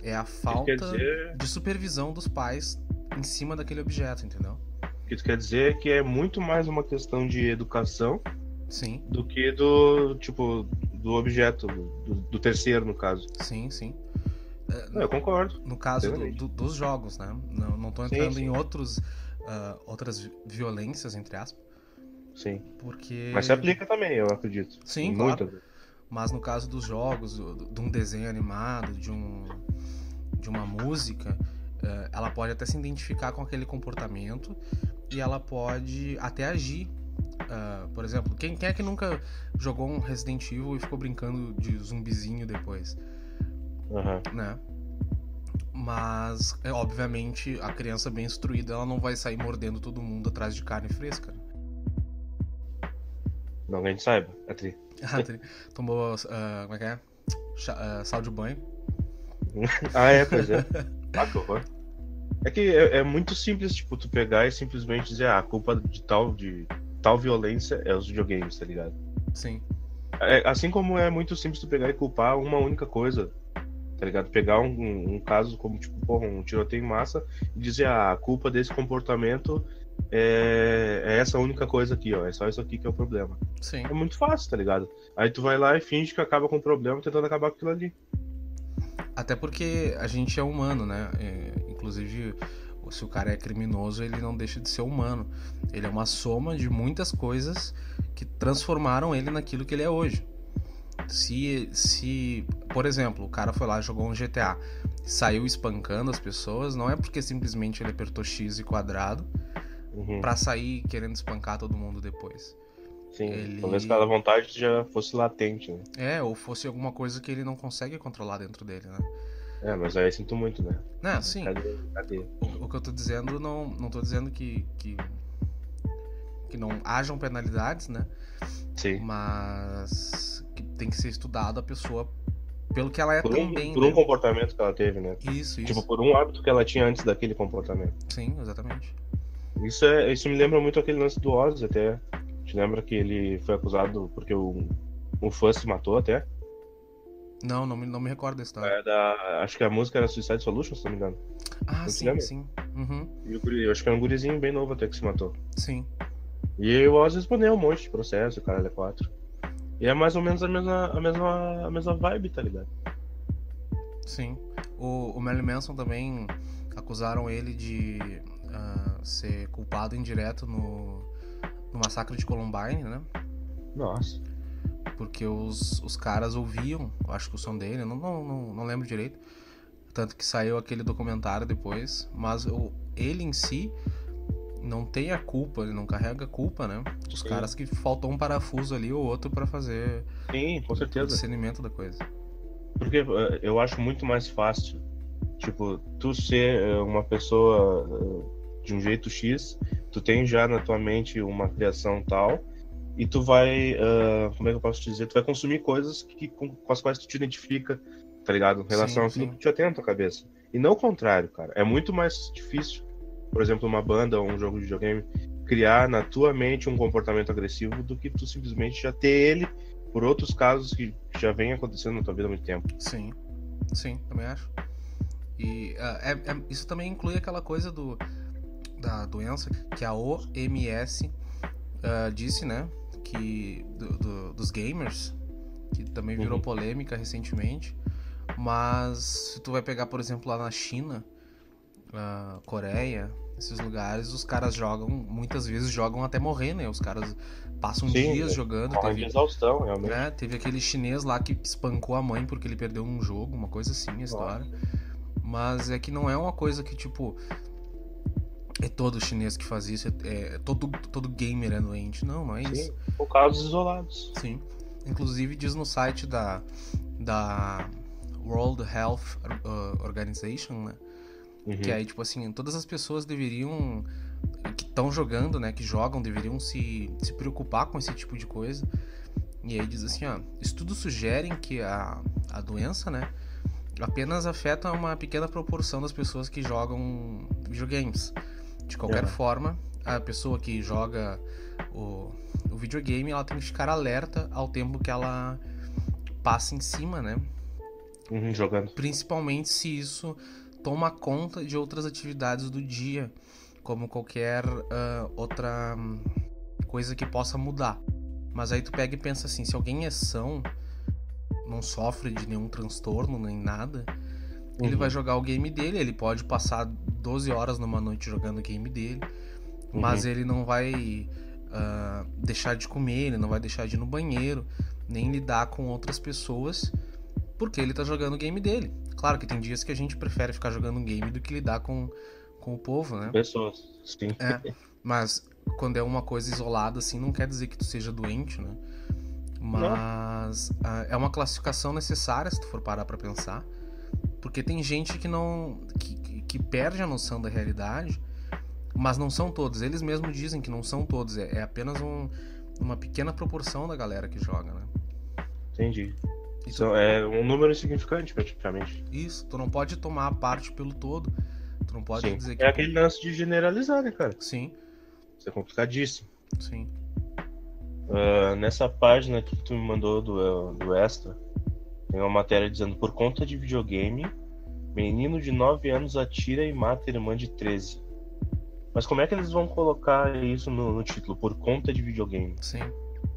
É 0.03 0.16
a 0.16 0.25
falta 0.25 0.75
dizer... 0.75 1.36
de 1.38 1.47
supervisão 1.47 2.13
dos 2.13 2.28
pais 2.28 2.80
em 3.18 3.24
cima 3.24 3.56
daquele 3.56 3.81
objeto, 3.81 4.25
entendeu? 4.25 4.57
O 4.84 5.06
que 5.07 5.16
isso 5.16 5.24
quer 5.24 5.36
dizer 5.36 5.72
é 5.72 5.74
que 5.74 5.90
é 5.90 6.03
muito 6.03 6.40
mais 6.40 6.68
uma 6.68 6.84
questão 6.84 7.28
de 7.28 7.50
educação 7.50 8.22
Sim. 8.69 9.04
Do 9.10 9.25
que 9.25 9.51
do, 9.51 10.15
tipo, 10.15 10.68
do 11.01 11.12
objeto, 11.13 11.68
do, 11.68 12.16
do 12.16 12.40
terceiro, 12.40 12.86
no 12.86 12.94
caso. 12.94 13.28
Sim, 13.42 13.69
sim. 13.69 13.96
Não, 14.92 15.01
eu 15.01 15.10
concordo. 15.10 15.62
No 15.66 15.78
caso 15.78 16.12
do, 16.12 16.31
do, 16.31 16.48
dos 16.48 16.75
jogos, 16.75 17.18
né? 17.18 17.36
Não, 17.51 17.78
não 17.78 17.92
tô 17.92 18.06
entrando 18.06 18.34
sim, 18.34 18.40
sim. 18.40 18.46
em 18.46 18.50
outros, 18.50 18.98
uh, 18.98 19.80
outras 19.86 20.30
violências, 20.46 21.16
entre 21.16 21.36
aspas. 21.36 21.63
Sim. 22.36 22.62
Porque... 22.78 23.31
Mas 23.34 23.46
se 23.46 23.51
aplica 23.51 23.86
também, 23.86 24.13
eu 24.13 24.28
acredito. 24.28 24.80
Sim, 24.86 25.16
Muito. 25.16 25.46
claro. 25.46 25.62
Mas 26.10 26.31
no 26.31 26.40
caso 26.40 26.68
dos 26.68 26.86
jogos, 26.86 27.38
de 27.38 27.81
um 27.81 27.90
desenho 27.90 28.30
animado, 28.30 28.94
de, 28.94 29.12
um, 29.12 29.46
de 30.40 30.50
uma 30.50 30.66
música, 30.66 31.38
uh, 31.84 32.10
ela 32.12 32.31
pode 32.31 32.51
até 32.51 32.66
se 32.66 32.78
identificar 32.78 33.31
com 33.31 33.42
aquele 33.42 33.66
comportamento 33.66 34.56
e 35.12 35.19
ela 35.19 35.40
pode 35.40 36.18
até 36.19 36.46
agir 36.46 36.90
Uh, 37.50 37.90
por 37.90 38.06
exemplo, 38.06 38.36
quem, 38.36 38.56
quem 38.56 38.69
é 38.69 38.74
que 38.74 38.84
nunca 38.84 39.19
jogou 39.57 39.88
um 39.88 39.98
Resident 39.98 40.51
Evil 40.51 40.75
e 40.75 40.80
ficou 40.80 41.00
brincando 41.00 41.54
de 41.60 41.78
zumbizinho 41.80 42.46
depois? 42.46 42.96
Uhum. 43.90 44.22
Né? 44.36 44.60
Mas, 45.74 46.60
é, 46.63 46.72
obviamente, 46.72 47.60
a 47.62 47.74
criança 47.74 48.12
bem 48.12 48.25
instruída 48.25 48.74
ela 48.74 48.86
não 48.86 49.00
vai 49.00 49.16
sair 49.16 49.38
mordendo 49.38 49.80
todo 49.80 50.01
mundo 50.01 50.30
atrás 50.30 50.54
de 50.54 50.63
carne 50.63 50.90
fresca. 50.90 51.34
Não 53.68 53.81
que 53.81 53.88
a 53.88 53.92
gente 53.92 54.04
saiba, 54.04 54.30
a 54.48 54.54
Tri. 54.54 54.78
Ah, 55.01 55.24
Tri. 55.24 55.40
Tomou, 55.74 56.13
uh, 56.13 56.18
como 56.63 56.75
é 56.75 56.78
que 56.78 56.84
é? 56.84 57.00
Chá, 57.56 57.74
uh, 57.74 58.06
sal 58.06 58.22
de 58.22 58.30
banho. 58.30 58.57
ah, 59.94 60.12
é, 60.12 60.25
pois 60.25 60.50
é. 60.50 60.66
Ah, 61.18 61.25
que 61.25 61.38
horror. 61.40 61.63
É 62.46 62.51
que 62.51 62.62
é, 62.75 62.98
é, 62.98 63.04
muito 63.04 63.34
simples, 63.34 63.74
tipo, 63.74 63.98
tu 63.98 64.07
pegar 64.07 64.46
e 64.46 64.51
simplesmente 64.51 65.07
dizer, 65.07 65.25
ah, 65.25 65.40
a 65.40 65.44
culpa 65.44 65.75
de 65.75 66.04
tal, 66.04 66.34
de 66.34 66.68
tal 67.01 67.18
violência 67.18 67.81
é 67.86 67.96
os 67.96 68.07
videogames, 68.07 68.57
tá 68.57 68.66
ligado? 68.66 68.94
Sim. 69.34 69.62
É, 70.22 70.48
assim 70.48 70.69
como 70.69 70.98
é 70.98 71.10
muito 71.10 71.36
simples 71.36 71.62
tu 71.62 71.68
pegar 71.68 71.90
e 71.90 71.94
culpar 71.94 72.38
uma 72.38 72.57
única 72.57 72.86
coisa, 72.86 73.31
tá 73.98 74.06
ligado? 74.06 74.30
Pegar 74.30 74.60
um, 74.60 75.16
um 75.16 75.19
caso 75.19 75.57
como, 75.57 75.78
tipo, 75.80 75.98
porra, 76.06 76.28
um 76.28 76.44
tiroteio 76.44 76.84
em 76.84 76.88
massa 76.88 77.24
e 77.56 77.60
dizer, 77.60 77.86
ah, 77.86 78.12
a 78.12 78.18
culpa 78.18 78.50
desse 78.50 78.74
comportamento 78.74 79.66
é, 80.12 81.04
é, 81.06 81.18
essa 81.19 81.38
única 81.38 81.68
coisa 81.68 81.94
aqui, 81.94 82.13
ó. 82.13 82.25
É 82.25 82.31
só 82.31 82.48
isso 82.48 82.62
aqui 82.62 82.78
que 82.78 82.88
é 82.88 82.90
o 82.90 82.94
problema. 82.94 83.38
Sim. 83.62 83.84
É 83.86 83.94
muito 83.94 84.18
fácil, 84.18 84.50
tá 84.50 84.57
ligado? 84.57 84.90
Aí 85.16 85.30
tu 85.30 85.42
vai 85.42 85.57
lá 85.57 85.78
e 85.78 85.81
finge 85.81 86.13
que 86.13 86.22
acaba 86.22 86.48
com 86.48 86.57
o 86.57 86.62
problema 86.62 87.01
tentando 87.01 87.25
acabar 87.25 87.50
com 87.50 87.56
aquilo 87.56 87.72
ali. 87.72 87.94
Até 89.16 89.36
porque 89.36 89.96
a 90.00 90.07
gente 90.07 90.40
é 90.40 90.44
humano, 90.44 90.86
né? 90.86 91.12
É, 91.19 91.72
inclusive, 91.72 92.34
se 92.91 93.03
o 93.03 93.07
cara 93.07 93.31
é 93.31 93.38
criminoso, 93.38 94.03
ele 94.03 94.18
não 94.18 94.36
deixa 94.36 94.59
de 94.59 94.69
ser 94.69 94.81
humano. 94.81 95.30
Ele 95.74 95.86
é 95.86 95.89
uma 95.89 96.06
soma 96.06 96.56
de 96.56 96.69
muitas 96.69 97.12
coisas 97.12 97.74
que 98.15 98.25
transformaram 98.25 99.15
ele 99.15 99.30
naquilo 99.30 99.65
que 99.65 99.74
ele 99.74 99.83
é 99.83 99.89
hoje. 99.89 100.25
Se, 101.07 101.69
se, 101.71 102.45
por 102.74 102.86
exemplo, 102.86 103.25
o 103.25 103.30
cara 103.30 103.53
foi 103.53 103.65
lá 103.65 103.81
jogou 103.81 104.07
um 104.07 104.13
GTA, 104.13 104.57
saiu 105.03 105.45
espancando 105.45 106.12
as 106.12 106.19
pessoas, 106.19 106.75
não 106.75 106.89
é 106.89 106.95
porque 106.95 107.21
simplesmente 107.21 107.81
ele 107.81 107.91
apertou 107.91 108.24
X 108.24 108.59
e 108.59 108.63
quadrado 108.63 109.25
uhum. 109.94 110.21
para 110.21 110.36
sair 110.36 110.83
querendo 110.89 111.15
espancar 111.15 111.57
todo 111.57 111.75
mundo 111.75 112.01
depois. 112.01 112.56
Sim, 113.12 113.25
ele... 113.25 113.62
talvez 113.62 113.86
aquela 113.86 114.06
vontade 114.06 114.59
já 114.59 114.86
fosse 114.86 115.15
latente, 115.15 115.71
né? 115.71 115.83
É, 115.97 116.21
ou 116.21 116.36
fosse 116.36 116.68
alguma 116.68 116.91
coisa 116.91 117.19
que 117.19 117.31
ele 117.31 117.44
não 117.44 117.56
consegue 117.56 117.97
controlar 117.97 118.38
dentro 118.38 118.63
dele, 118.63 118.88
né? 118.88 119.00
É, 119.62 119.76
mas 119.76 119.98
aí 119.98 120.06
eu 120.06 120.12
sinto 120.12 120.36
muito, 120.36 120.64
né? 120.64 120.78
Não, 121.02 121.22
sim. 121.22 121.44
Cadê? 121.44 121.76
Cadê? 121.94 122.18
O, 122.42 122.66
o, 122.66 122.70
que 122.70 122.76
eu 122.76 122.82
tô 122.82 122.92
dizendo, 122.92 123.40
não, 123.40 123.70
não 123.70 123.90
tô 123.90 124.02
dizendo 124.02 124.32
que, 124.32 124.66
que, 124.78 124.96
que 126.50 126.58
não 126.58 126.70
hajam 126.84 127.18
penalidades, 127.18 127.90
né? 127.90 128.06
Sim. 128.76 129.00
Mas 129.00 130.46
que 130.56 130.64
tem 130.64 130.90
que 130.90 130.96
ser 130.96 131.10
estudado 131.10 131.60
a 131.60 131.64
pessoa 131.64 132.10
pelo 132.74 132.90
que 132.90 133.02
ela 133.02 133.16
é 133.16 133.22
por 133.22 133.38
um, 133.38 133.48
também. 133.48 133.74
Por 133.74 133.84
né? 133.84 133.88
um 133.88 133.92
comportamento 133.92 134.56
que 134.56 134.62
ela 134.62 134.74
teve, 134.74 135.00
né? 135.00 135.18
Isso, 135.22 135.58
tipo, 135.64 135.80
isso. 135.80 135.88
por 135.88 136.00
um 136.00 136.16
hábito 136.16 136.42
que 136.42 136.50
ela 136.50 136.64
tinha 136.64 136.86
antes 136.86 137.04
daquele 137.04 137.34
comportamento. 137.34 137.94
Sim, 138.10 138.38
exatamente. 138.40 138.96
Isso, 139.64 139.86
é, 139.86 140.14
isso 140.14 140.30
me 140.30 140.38
lembra 140.38 140.62
muito 140.62 140.80
aquele 140.80 141.00
lance 141.00 141.20
do 141.20 141.32
Oz 141.32 141.62
até. 141.62 142.00
Te 142.46 142.56
lembra 142.56 142.82
que 142.82 142.96
ele 142.96 143.40
foi 143.40 143.56
acusado 143.56 144.10
porque 144.16 144.34
o, 144.34 144.68
o 145.22 145.30
fã 145.30 145.52
se 145.52 145.68
matou 145.68 145.98
até? 145.98 146.26
Não, 147.44 147.65
não 147.65 147.77
me, 147.77 147.86
não 147.86 148.00
me 148.00 148.09
recordo 148.09 148.38
da 148.38 148.44
história. 148.44 148.69
É 148.69 148.83
da, 148.83 149.41
acho 149.44 149.57
que 149.57 149.63
a 149.63 149.69
música 149.69 149.97
era 149.97 150.07
Suicide 150.07 150.44
Solution, 150.44 150.75
se 150.75 150.83
não 150.86 150.91
me 150.91 150.97
engano. 150.97 151.18
Ah, 151.68 151.83
não 151.83 151.89
sim, 151.89 152.19
sim. 152.19 152.45
Uhum. 152.75 153.07
E 153.25 153.36
o 153.36 153.39
guri, 153.39 153.63
eu 153.63 153.71
acho 153.71 153.81
que 153.81 153.89
era 153.89 153.97
um 153.97 154.00
gurizinho 154.00 154.39
bem 154.39 154.51
novo 154.51 154.74
até 154.74 154.88
que 154.88 154.95
se 154.95 155.03
matou. 155.03 155.33
Sim. 155.56 155.86
E 156.57 156.86
o 156.88 156.95
Oz 156.95 157.15
respondeu 157.15 157.53
um 157.53 157.57
monte 157.57 157.83
de 157.83 157.89
processo, 157.89 158.39
o 158.39 158.44
cara 158.44 158.65
é 158.65 158.69
4. 158.69 159.09
E 159.80 159.88
é 159.88 159.94
mais 159.94 160.15
ou 160.15 160.21
menos 160.21 160.44
a 160.44 160.47
mesma, 160.47 160.88
a 160.88 161.00
mesma, 161.00 161.68
a 161.68 161.71
mesma 161.71 161.95
vibe, 161.95 162.30
tá 162.30 162.41
ligado? 162.41 162.68
Sim. 164.06 164.38
O, 164.77 165.12
o 165.15 165.21
Marilyn 165.21 165.45
Manson 165.45 165.74
também 165.74 166.27
acusaram 166.75 167.30
ele 167.30 167.53
de 167.53 168.00
uh, 168.45 169.06
ser 169.06 169.47
culpado 169.50 169.95
indireto 169.95 170.45
no, 170.45 171.06
no 171.71 171.80
massacre 171.83 172.18
de 172.18 172.25
Columbine, 172.25 172.83
né? 172.83 173.01
Nossa. 173.75 174.19
Porque 175.00 175.25
os, 175.25 175.81
os 175.81 175.96
caras 175.96 176.36
ouviam, 176.36 176.92
acho 177.07 177.30
que 177.30 177.36
o 177.36 177.40
som 177.40 177.57
dele, 177.57 177.86
não, 177.86 177.96
não, 177.96 178.22
não, 178.22 178.54
não 178.54 178.66
lembro 178.66 178.86
direito. 178.86 179.18
Tanto 179.94 180.13
que 180.13 180.25
saiu 180.25 180.57
aquele 180.57 180.84
documentário 180.84 181.48
depois. 181.48 182.12
Mas 182.13 182.46
o, 182.46 182.69
ele 182.98 183.24
em 183.24 183.31
si 183.31 183.72
não 184.62 184.84
tem 184.84 185.12
a 185.12 185.18
culpa, 185.18 185.62
ele 185.62 185.72
não 185.72 185.86
carrega 185.86 186.25
a 186.25 186.28
culpa, 186.28 186.68
né? 186.68 186.84
Os 187.13 187.22
Sim. 187.22 187.30
caras 187.30 187.56
que 187.56 187.66
faltou 187.66 188.12
um 188.12 188.18
parafuso 188.18 188.75
ali 188.75 188.92
ou 188.92 189.01
outro 189.06 189.31
para 189.31 189.48
fazer 189.48 190.04
Sim, 190.30 190.62
com 190.68 190.75
certeza. 190.75 191.06
o 191.06 191.07
discernimento 191.07 191.62
da 191.62 191.69
coisa. 191.69 192.06
Porque 192.78 192.98
eh, 192.98 193.40
eu 193.42 193.57
acho 193.57 193.80
muito 193.80 194.06
mais 194.06 194.28
fácil, 194.28 194.81
tipo, 195.38 195.78
tu 195.98 196.13
ser 196.13 196.62
eh, 196.62 196.78
uma 196.81 197.06
pessoa 197.06 197.88
eh, 197.90 198.66
de 198.66 198.74
um 198.74 198.81
jeito 198.81 199.10
X, 199.10 199.57
tu 199.94 200.01
tem 200.01 200.25
já 200.25 200.46
na 200.46 200.60
tua 200.60 200.78
mente 200.78 201.22
uma 201.22 201.48
criação 201.48 202.04
tal, 202.04 202.44
e 203.00 203.07
tu 203.07 203.22
vai, 203.22 203.75
uh, 203.75 204.36
como 204.36 204.50
é 204.50 204.51
que 204.51 204.57
eu 204.57 204.62
posso 204.62 204.84
dizer, 204.84 205.07
tu 205.07 205.13
vai 205.13 205.24
consumir 205.24 205.60
coisas 205.60 206.04
que, 206.04 206.28
com, 206.28 206.50
com 206.50 206.74
as 206.74 206.81
quais 206.81 206.98
tu 206.98 207.07
te 207.07 207.16
identifica, 207.16 207.81
tá 208.25 208.34
ligado? 208.34 208.62
Em 208.62 208.68
relação 208.68 209.10
sim, 209.10 209.22
àquilo 209.22 209.38
que 209.38 209.44
já 209.46 209.54
tem 209.54 209.66
na 209.68 209.72
tua 209.72 209.86
cabeça. 209.86 210.25
E 210.54 210.60
não 210.60 210.72
o 210.72 210.75
contrário, 210.75 211.30
cara. 211.30 211.54
É 211.56 211.63
muito 211.63 211.94
mais 211.94 212.30
difícil, 212.36 212.84
por 213.31 213.42
exemplo, 213.42 213.69
uma 213.69 213.81
banda 213.81 214.19
ou 214.19 214.30
um 214.30 214.38
jogo 214.38 214.57
de 214.57 214.63
videogame, 214.63 215.06
criar 215.46 215.88
na 215.88 216.04
tua 216.04 216.34
mente 216.34 216.69
um 216.69 216.75
comportamento 216.75 217.31
agressivo 217.31 217.81
do 217.84 217.96
que 217.96 218.10
tu 218.10 218.28
simplesmente 218.28 218.81
já 218.81 218.92
ter 218.92 219.07
ele 219.07 219.48
por 219.94 220.04
outros 220.04 220.34
casos 220.34 220.74
que 220.74 220.94
já 221.18 221.31
vem 221.31 221.54
acontecendo 221.54 221.96
na 221.96 222.04
tua 222.04 222.13
vida 222.13 222.28
há 222.28 222.30
muito 222.30 222.44
tempo. 222.44 222.68
Sim, 222.80 223.13
sim, 223.74 223.98
também 224.10 224.25
acho. 224.25 224.51
E 225.40 225.74
uh, 225.80 226.00
é, 226.01 226.12
é, 226.12 226.42
isso 226.50 226.68
também 226.68 226.92
inclui 226.92 227.16
aquela 227.16 227.42
coisa 227.42 227.72
do, 227.72 227.98
da 228.78 229.06
doença 229.06 229.50
que 229.78 229.86
a 229.86 229.94
OMS 229.94 231.06
uh, 231.07 232.12
disse, 232.13 232.46
né? 232.46 232.68
Que 233.10 233.66
do, 233.78 233.98
do, 233.98 234.34
dos 234.34 234.52
gamers, 234.52 235.16
que 235.74 235.84
também 235.90 236.16
virou 236.16 236.36
uhum. 236.36 236.42
polêmica 236.42 236.96
recentemente. 236.96 237.76
Mas 238.38 239.00
se 239.34 239.42
tu 239.42 239.52
vai 239.52 239.62
pegar, 239.62 239.88
por 239.88 240.00
exemplo, 240.00 240.30
lá 240.30 240.38
na 240.38 240.52
China, 240.52 241.04
uh, 241.88 242.40
Coreia, 242.46 243.12
esses 243.38 243.60
lugares, 243.60 244.14
os 244.14 244.24
caras 244.24 244.54
jogam, 244.54 244.88
muitas 244.88 245.48
vezes 245.48 245.72
jogam 245.72 246.04
até 246.04 246.20
morrer, 246.20 246.54
né? 246.54 246.70
Os 246.70 246.80
caras 246.80 247.16
passam 247.60 247.90
Sim, 247.90 248.14
dias 248.14 248.32
é, 248.32 248.36
jogando. 248.36 248.80
Teve, 248.80 249.06
exaustão, 249.06 249.64
realmente. 249.64 249.92
É, 249.92 250.12
teve 250.12 250.36
aquele 250.36 250.62
chinês 250.62 251.04
lá 251.04 251.20
que 251.20 251.38
espancou 251.44 251.96
a 251.96 252.02
mãe 252.02 252.26
porque 252.26 252.48
ele 252.48 252.56
perdeu 252.56 252.84
um 252.84 253.02
jogo, 253.02 253.36
uma 253.36 253.48
coisa 253.48 253.72
assim, 253.72 253.92
a 253.92 254.04
história. 254.04 254.46
Nossa. 254.46 254.90
Mas 255.24 255.70
é 255.70 255.80
que 255.80 255.92
não 255.92 256.10
é 256.10 256.18
uma 256.18 256.32
coisa 256.32 256.64
que, 256.64 256.76
tipo, 256.76 257.16
é 258.62 258.68
todo 258.68 259.04
chinês 259.04 259.38
que 259.38 259.46
faz 259.46 259.70
isso, 259.70 259.88
é, 260.04 260.36
é 260.36 260.38
todo, 260.40 260.68
todo 260.92 261.08
gamer 261.08 261.54
é 261.54 261.62
doente. 261.62 262.06
Não, 262.06 262.26
não 262.26 262.36
é 262.36 262.44
Sim, 262.44 262.52
isso. 262.52 262.74
Por 262.98 263.08
casos 263.08 263.46
isolados. 263.46 264.12
Sim. 264.20 264.42
Inclusive 264.86 265.36
diz 265.36 265.56
no 265.56 265.66
site 265.66 266.06
da, 266.06 266.42
da 267.00 267.70
World 268.25 268.63
Health 268.63 269.18
uh, 269.46 269.84
Organization, 269.84 270.66
né? 270.66 270.74
Uhum. 271.46 271.58
Que 271.58 271.72
aí, 271.72 271.86
tipo 271.86 272.01
assim, 272.01 272.32
todas 272.32 272.54
as 272.54 272.66
pessoas 272.66 273.06
deveriam. 273.06 273.84
que 274.58 274.66
estão 274.66 274.92
jogando, 274.92 275.39
né? 275.39 275.51
Que 275.51 275.63
jogam, 275.63 276.01
deveriam 276.01 276.39
se, 276.39 276.92
se 277.01 277.13
preocupar 277.13 277.68
com 277.68 277.78
esse 277.78 277.94
tipo 277.94 278.18
de 278.18 278.25
coisa. 278.25 278.68
E 279.44 279.60
aí 279.60 279.66
diz 279.66 279.84
assim, 279.84 280.06
ó, 280.06 280.20
estudos 280.42 280.80
sugerem 280.80 281.36
que 281.36 281.62
a, 281.62 282.01
a 282.30 282.42
doença, 282.42 282.92
né? 282.92 283.10
Apenas 283.80 284.25
afeta 284.25 284.70
uma 284.72 284.98
pequena 284.98 285.28
proporção 285.28 285.82
das 285.82 285.94
pessoas 285.94 286.28
que 286.28 286.44
jogam 286.44 287.25
videogames. 287.48 288.13
De 288.70 288.78
qualquer 288.78 289.04
é. 289.04 289.08
forma, 289.08 289.58
a 289.84 290.00
pessoa 290.00 290.40
que 290.40 290.62
joga 290.62 291.20
o, 291.74 292.12
o 292.52 292.56
videogame, 292.56 293.10
ela 293.10 293.24
tem 293.24 293.38
que 293.38 293.44
ficar 293.44 293.68
alerta 293.68 294.30
ao 294.32 294.48
tempo 294.48 294.78
que 294.78 294.92
ela 294.92 295.40
passa 296.22 296.54
em 296.54 296.62
cima, 296.62 297.02
né? 297.02 297.20
Uhum, 298.12 298.32
jogando. 298.32 298.70
Principalmente 298.72 299.50
se 299.50 299.80
isso 299.80 300.16
toma 300.64 300.92
conta 300.92 301.44
de 301.44 301.58
outras 301.58 301.84
atividades 301.84 302.52
do 302.52 302.62
dia, 302.62 303.12
como 303.64 303.88
qualquer 303.88 304.46
uh, 304.46 305.12
outra 305.16 305.76
coisa 306.68 306.96
que 306.96 307.06
possa 307.08 307.40
mudar. 307.40 307.80
Mas 308.32 308.52
aí 308.52 308.62
tu 308.62 308.72
pega 308.72 308.94
e 308.94 308.98
pensa 308.98 309.26
assim, 309.26 309.44
se 309.44 309.56
alguém 309.56 309.88
é 309.88 309.90
são, 309.90 310.44
não 311.48 311.64
sofre 311.64 312.12
de 312.12 312.28
nenhum 312.28 312.48
transtorno 312.48 313.18
nem 313.18 313.36
nada, 313.36 313.84
Uhum. 314.60 314.68
Ele 314.68 314.75
vai 314.75 314.89
jogar 314.89 315.16
o 315.16 315.22
game 315.22 315.50
dele, 315.50 315.78
ele 315.80 315.94
pode 315.94 316.24
passar 316.24 316.66
12 316.66 317.32
horas 317.32 317.58
numa 317.58 317.80
noite 317.80 318.10
jogando 318.10 318.39
o 318.39 318.42
game 318.42 318.70
dele, 318.70 319.01
uhum. 319.74 319.80
mas 319.80 320.06
ele 320.06 320.25
não 320.25 320.44
vai 320.44 321.08
uh, 321.48 322.06
deixar 322.18 322.56
de 322.56 322.68
comer, 322.68 323.08
ele 323.08 323.18
não 323.18 323.30
vai 323.30 323.39
deixar 323.39 323.68
de 323.68 323.75
ir 323.75 323.80
no 323.80 323.86
banheiro, 323.86 324.46
nem 324.88 325.12
lidar 325.12 325.48
com 325.48 325.68
outras 325.68 325.98
pessoas, 325.98 326.72
porque 327.38 327.62
ele 327.62 327.74
tá 327.74 327.84
jogando 327.84 328.16
o 328.16 328.18
game 328.18 328.39
dele. 328.39 328.72
Claro 328.98 329.18
que 329.18 329.25
tem 329.25 329.39
dias 329.39 329.63
que 329.63 329.72
a 329.72 329.75
gente 329.75 329.96
prefere 329.96 330.34
ficar 330.34 330.51
jogando 330.51 330.78
um 330.78 330.84
game 330.84 331.10
do 331.10 331.22
que 331.22 331.34
lidar 331.34 331.62
com, 331.62 331.89
com 332.42 332.54
o 332.54 332.58
povo, 332.58 332.98
né? 332.98 333.10
Pessoas, 333.13 333.63
sim. 333.86 334.10
É, 334.20 334.54
mas 334.84 335.25
quando 335.58 335.78
é 335.78 335.82
uma 335.82 336.01
coisa 336.01 336.34
isolada, 336.34 336.80
assim, 336.80 337.00
não 337.00 337.13
quer 337.13 337.28
dizer 337.28 337.48
que 337.48 337.58
tu 337.58 337.63
seja 337.63 337.94
doente, 337.94 338.42
né? 338.42 338.50
Mas 339.39 340.50
uh, 340.50 340.86
é 340.89 340.98
uma 340.98 341.10
classificação 341.10 341.72
necessária 341.72 342.30
se 342.30 342.42
tu 342.42 342.48
for 342.48 342.60
parar 342.60 342.84
pra 342.84 342.98
pensar. 342.98 343.46
Porque 344.22 344.44
tem 344.44 344.62
gente 344.62 344.98
que 344.98 345.08
não. 345.08 345.60
que, 345.80 346.22
que 346.22 346.40
perde 346.40 346.82
a 346.82 346.88
noção 346.88 347.22
da 347.22 347.30
realidade, 347.30 348.00
mas 348.76 348.98
não 348.98 349.10
são 349.10 349.32
todos. 349.32 349.62
Eles 349.62 349.82
mesmos 349.82 350.16
dizem 350.16 350.42
que 350.42 350.50
não 350.50 350.62
são 350.62 350.86
todos. 350.86 351.18
É, 351.18 351.38
é 351.38 351.42
apenas 351.42 351.82
um, 351.82 352.10
uma 352.60 352.78
pequena 352.78 353.14
proporção 353.14 353.68
da 353.68 353.76
galera 353.76 354.08
que 354.08 354.20
joga, 354.20 354.54
né? 354.54 354.62
Entendi. 355.54 355.96
Isso 356.46 356.64
é 356.76 357.06
um 357.06 357.24
número 357.24 357.52
insignificante, 357.52 358.14
praticamente. 358.14 358.84
Isso, 358.92 359.26
tu 359.28 359.38
não 359.38 359.50
pode 359.50 359.78
tomar 359.78 360.08
a 360.08 360.12
parte 360.12 360.52
pelo 360.52 360.74
todo. 360.74 361.12
Tu 361.68 361.74
não 361.74 361.84
pode 361.84 362.10
Sim. 362.10 362.18
dizer 362.18 362.36
que. 362.36 362.44
É 362.44 362.48
aquele 362.48 362.74
lance 362.74 363.02
de 363.02 363.14
generalizar, 363.14 363.84
né, 363.84 363.92
cara? 363.92 364.16
Sim, 364.20 364.52
Isso 365.18 365.30
é 365.30 365.32
complicadíssimo. 365.32 366.10
sim. 366.40 366.68
Ah, 367.92 368.36
nessa 368.36 368.70
página 368.70 369.22
que 369.22 369.36
tu 369.36 369.54
me 369.54 369.60
mandou 369.60 370.02
do, 370.02 370.54
do 370.54 370.76
Extra, 370.76 371.18
tem 371.91 372.00
uma 372.00 372.10
matéria 372.10 372.50
dizendo: 372.50 372.75
por 372.75 372.91
conta 372.93 373.25
de 373.25 373.38
videogame, 373.38 374.05
menino 374.75 375.19
de 375.19 375.31
9 375.31 375.69
anos 375.69 375.96
atira 375.98 376.46
e 376.46 376.53
mata 376.53 376.89
irmã 376.89 377.15
de 377.15 377.29
13. 377.31 377.81
Mas 378.74 378.86
como 378.86 379.01
é 379.01 379.08
que 379.08 379.15
eles 379.15 379.31
vão 379.31 379.48
colocar 379.48 380.15
isso 380.24 380.50
no, 380.51 380.72
no 380.72 380.84
título? 380.84 381.17
Por 381.17 381.36
conta 381.38 381.74
de 381.74 381.81
videogame. 381.81 382.36
Sim. 382.41 382.60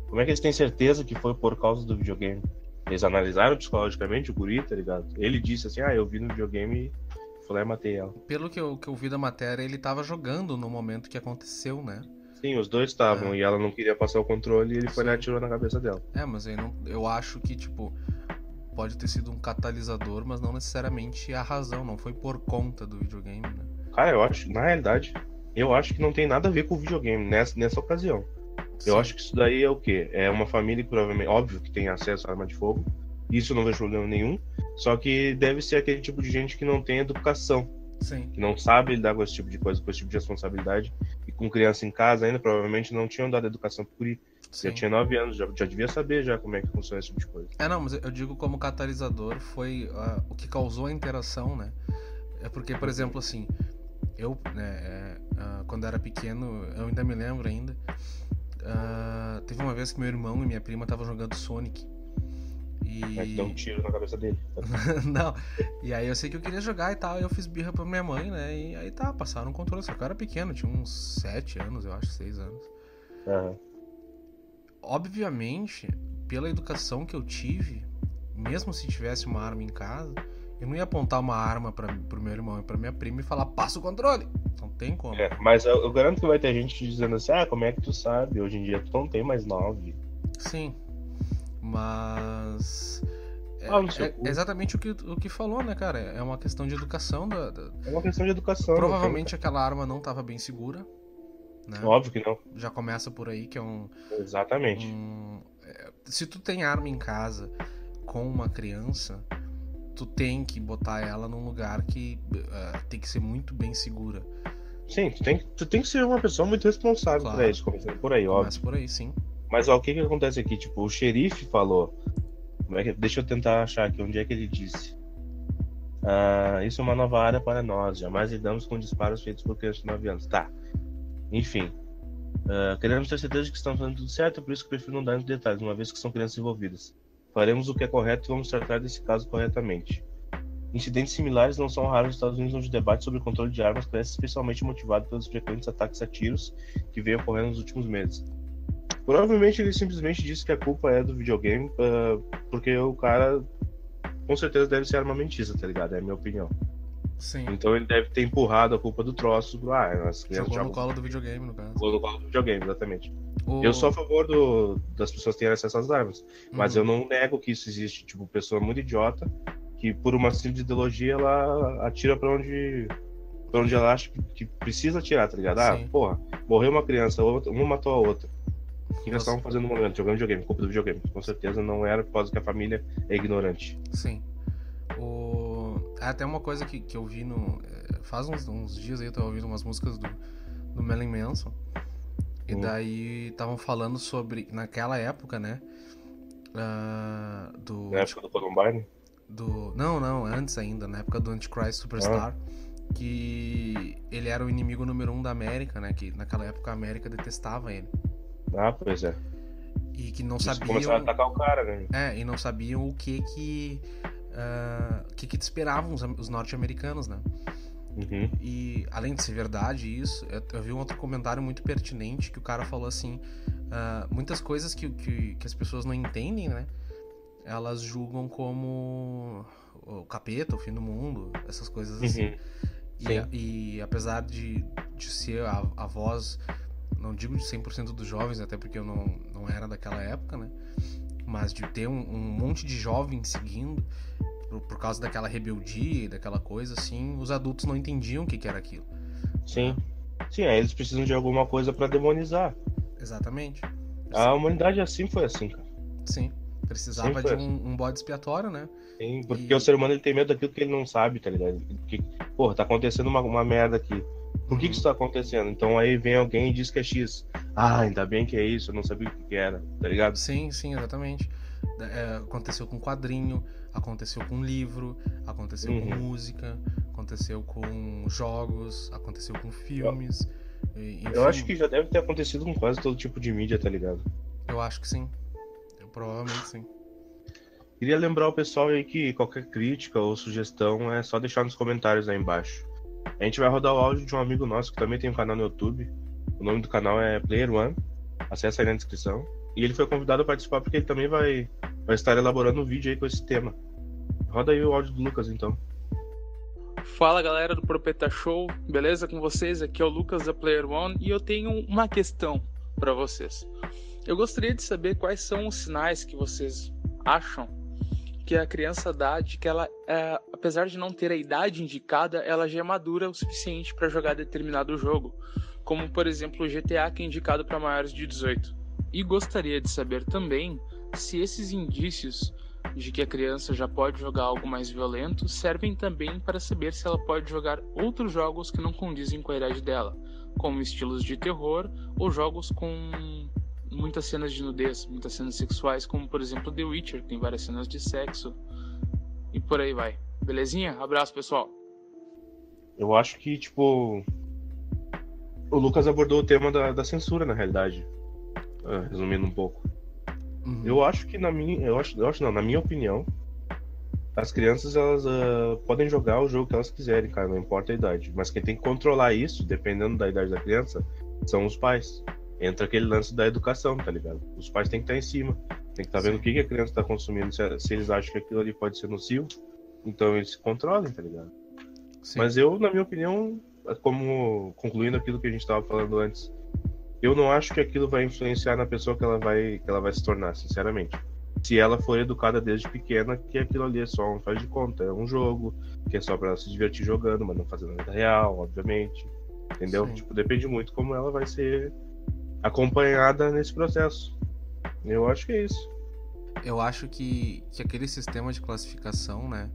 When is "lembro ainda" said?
57.15-57.77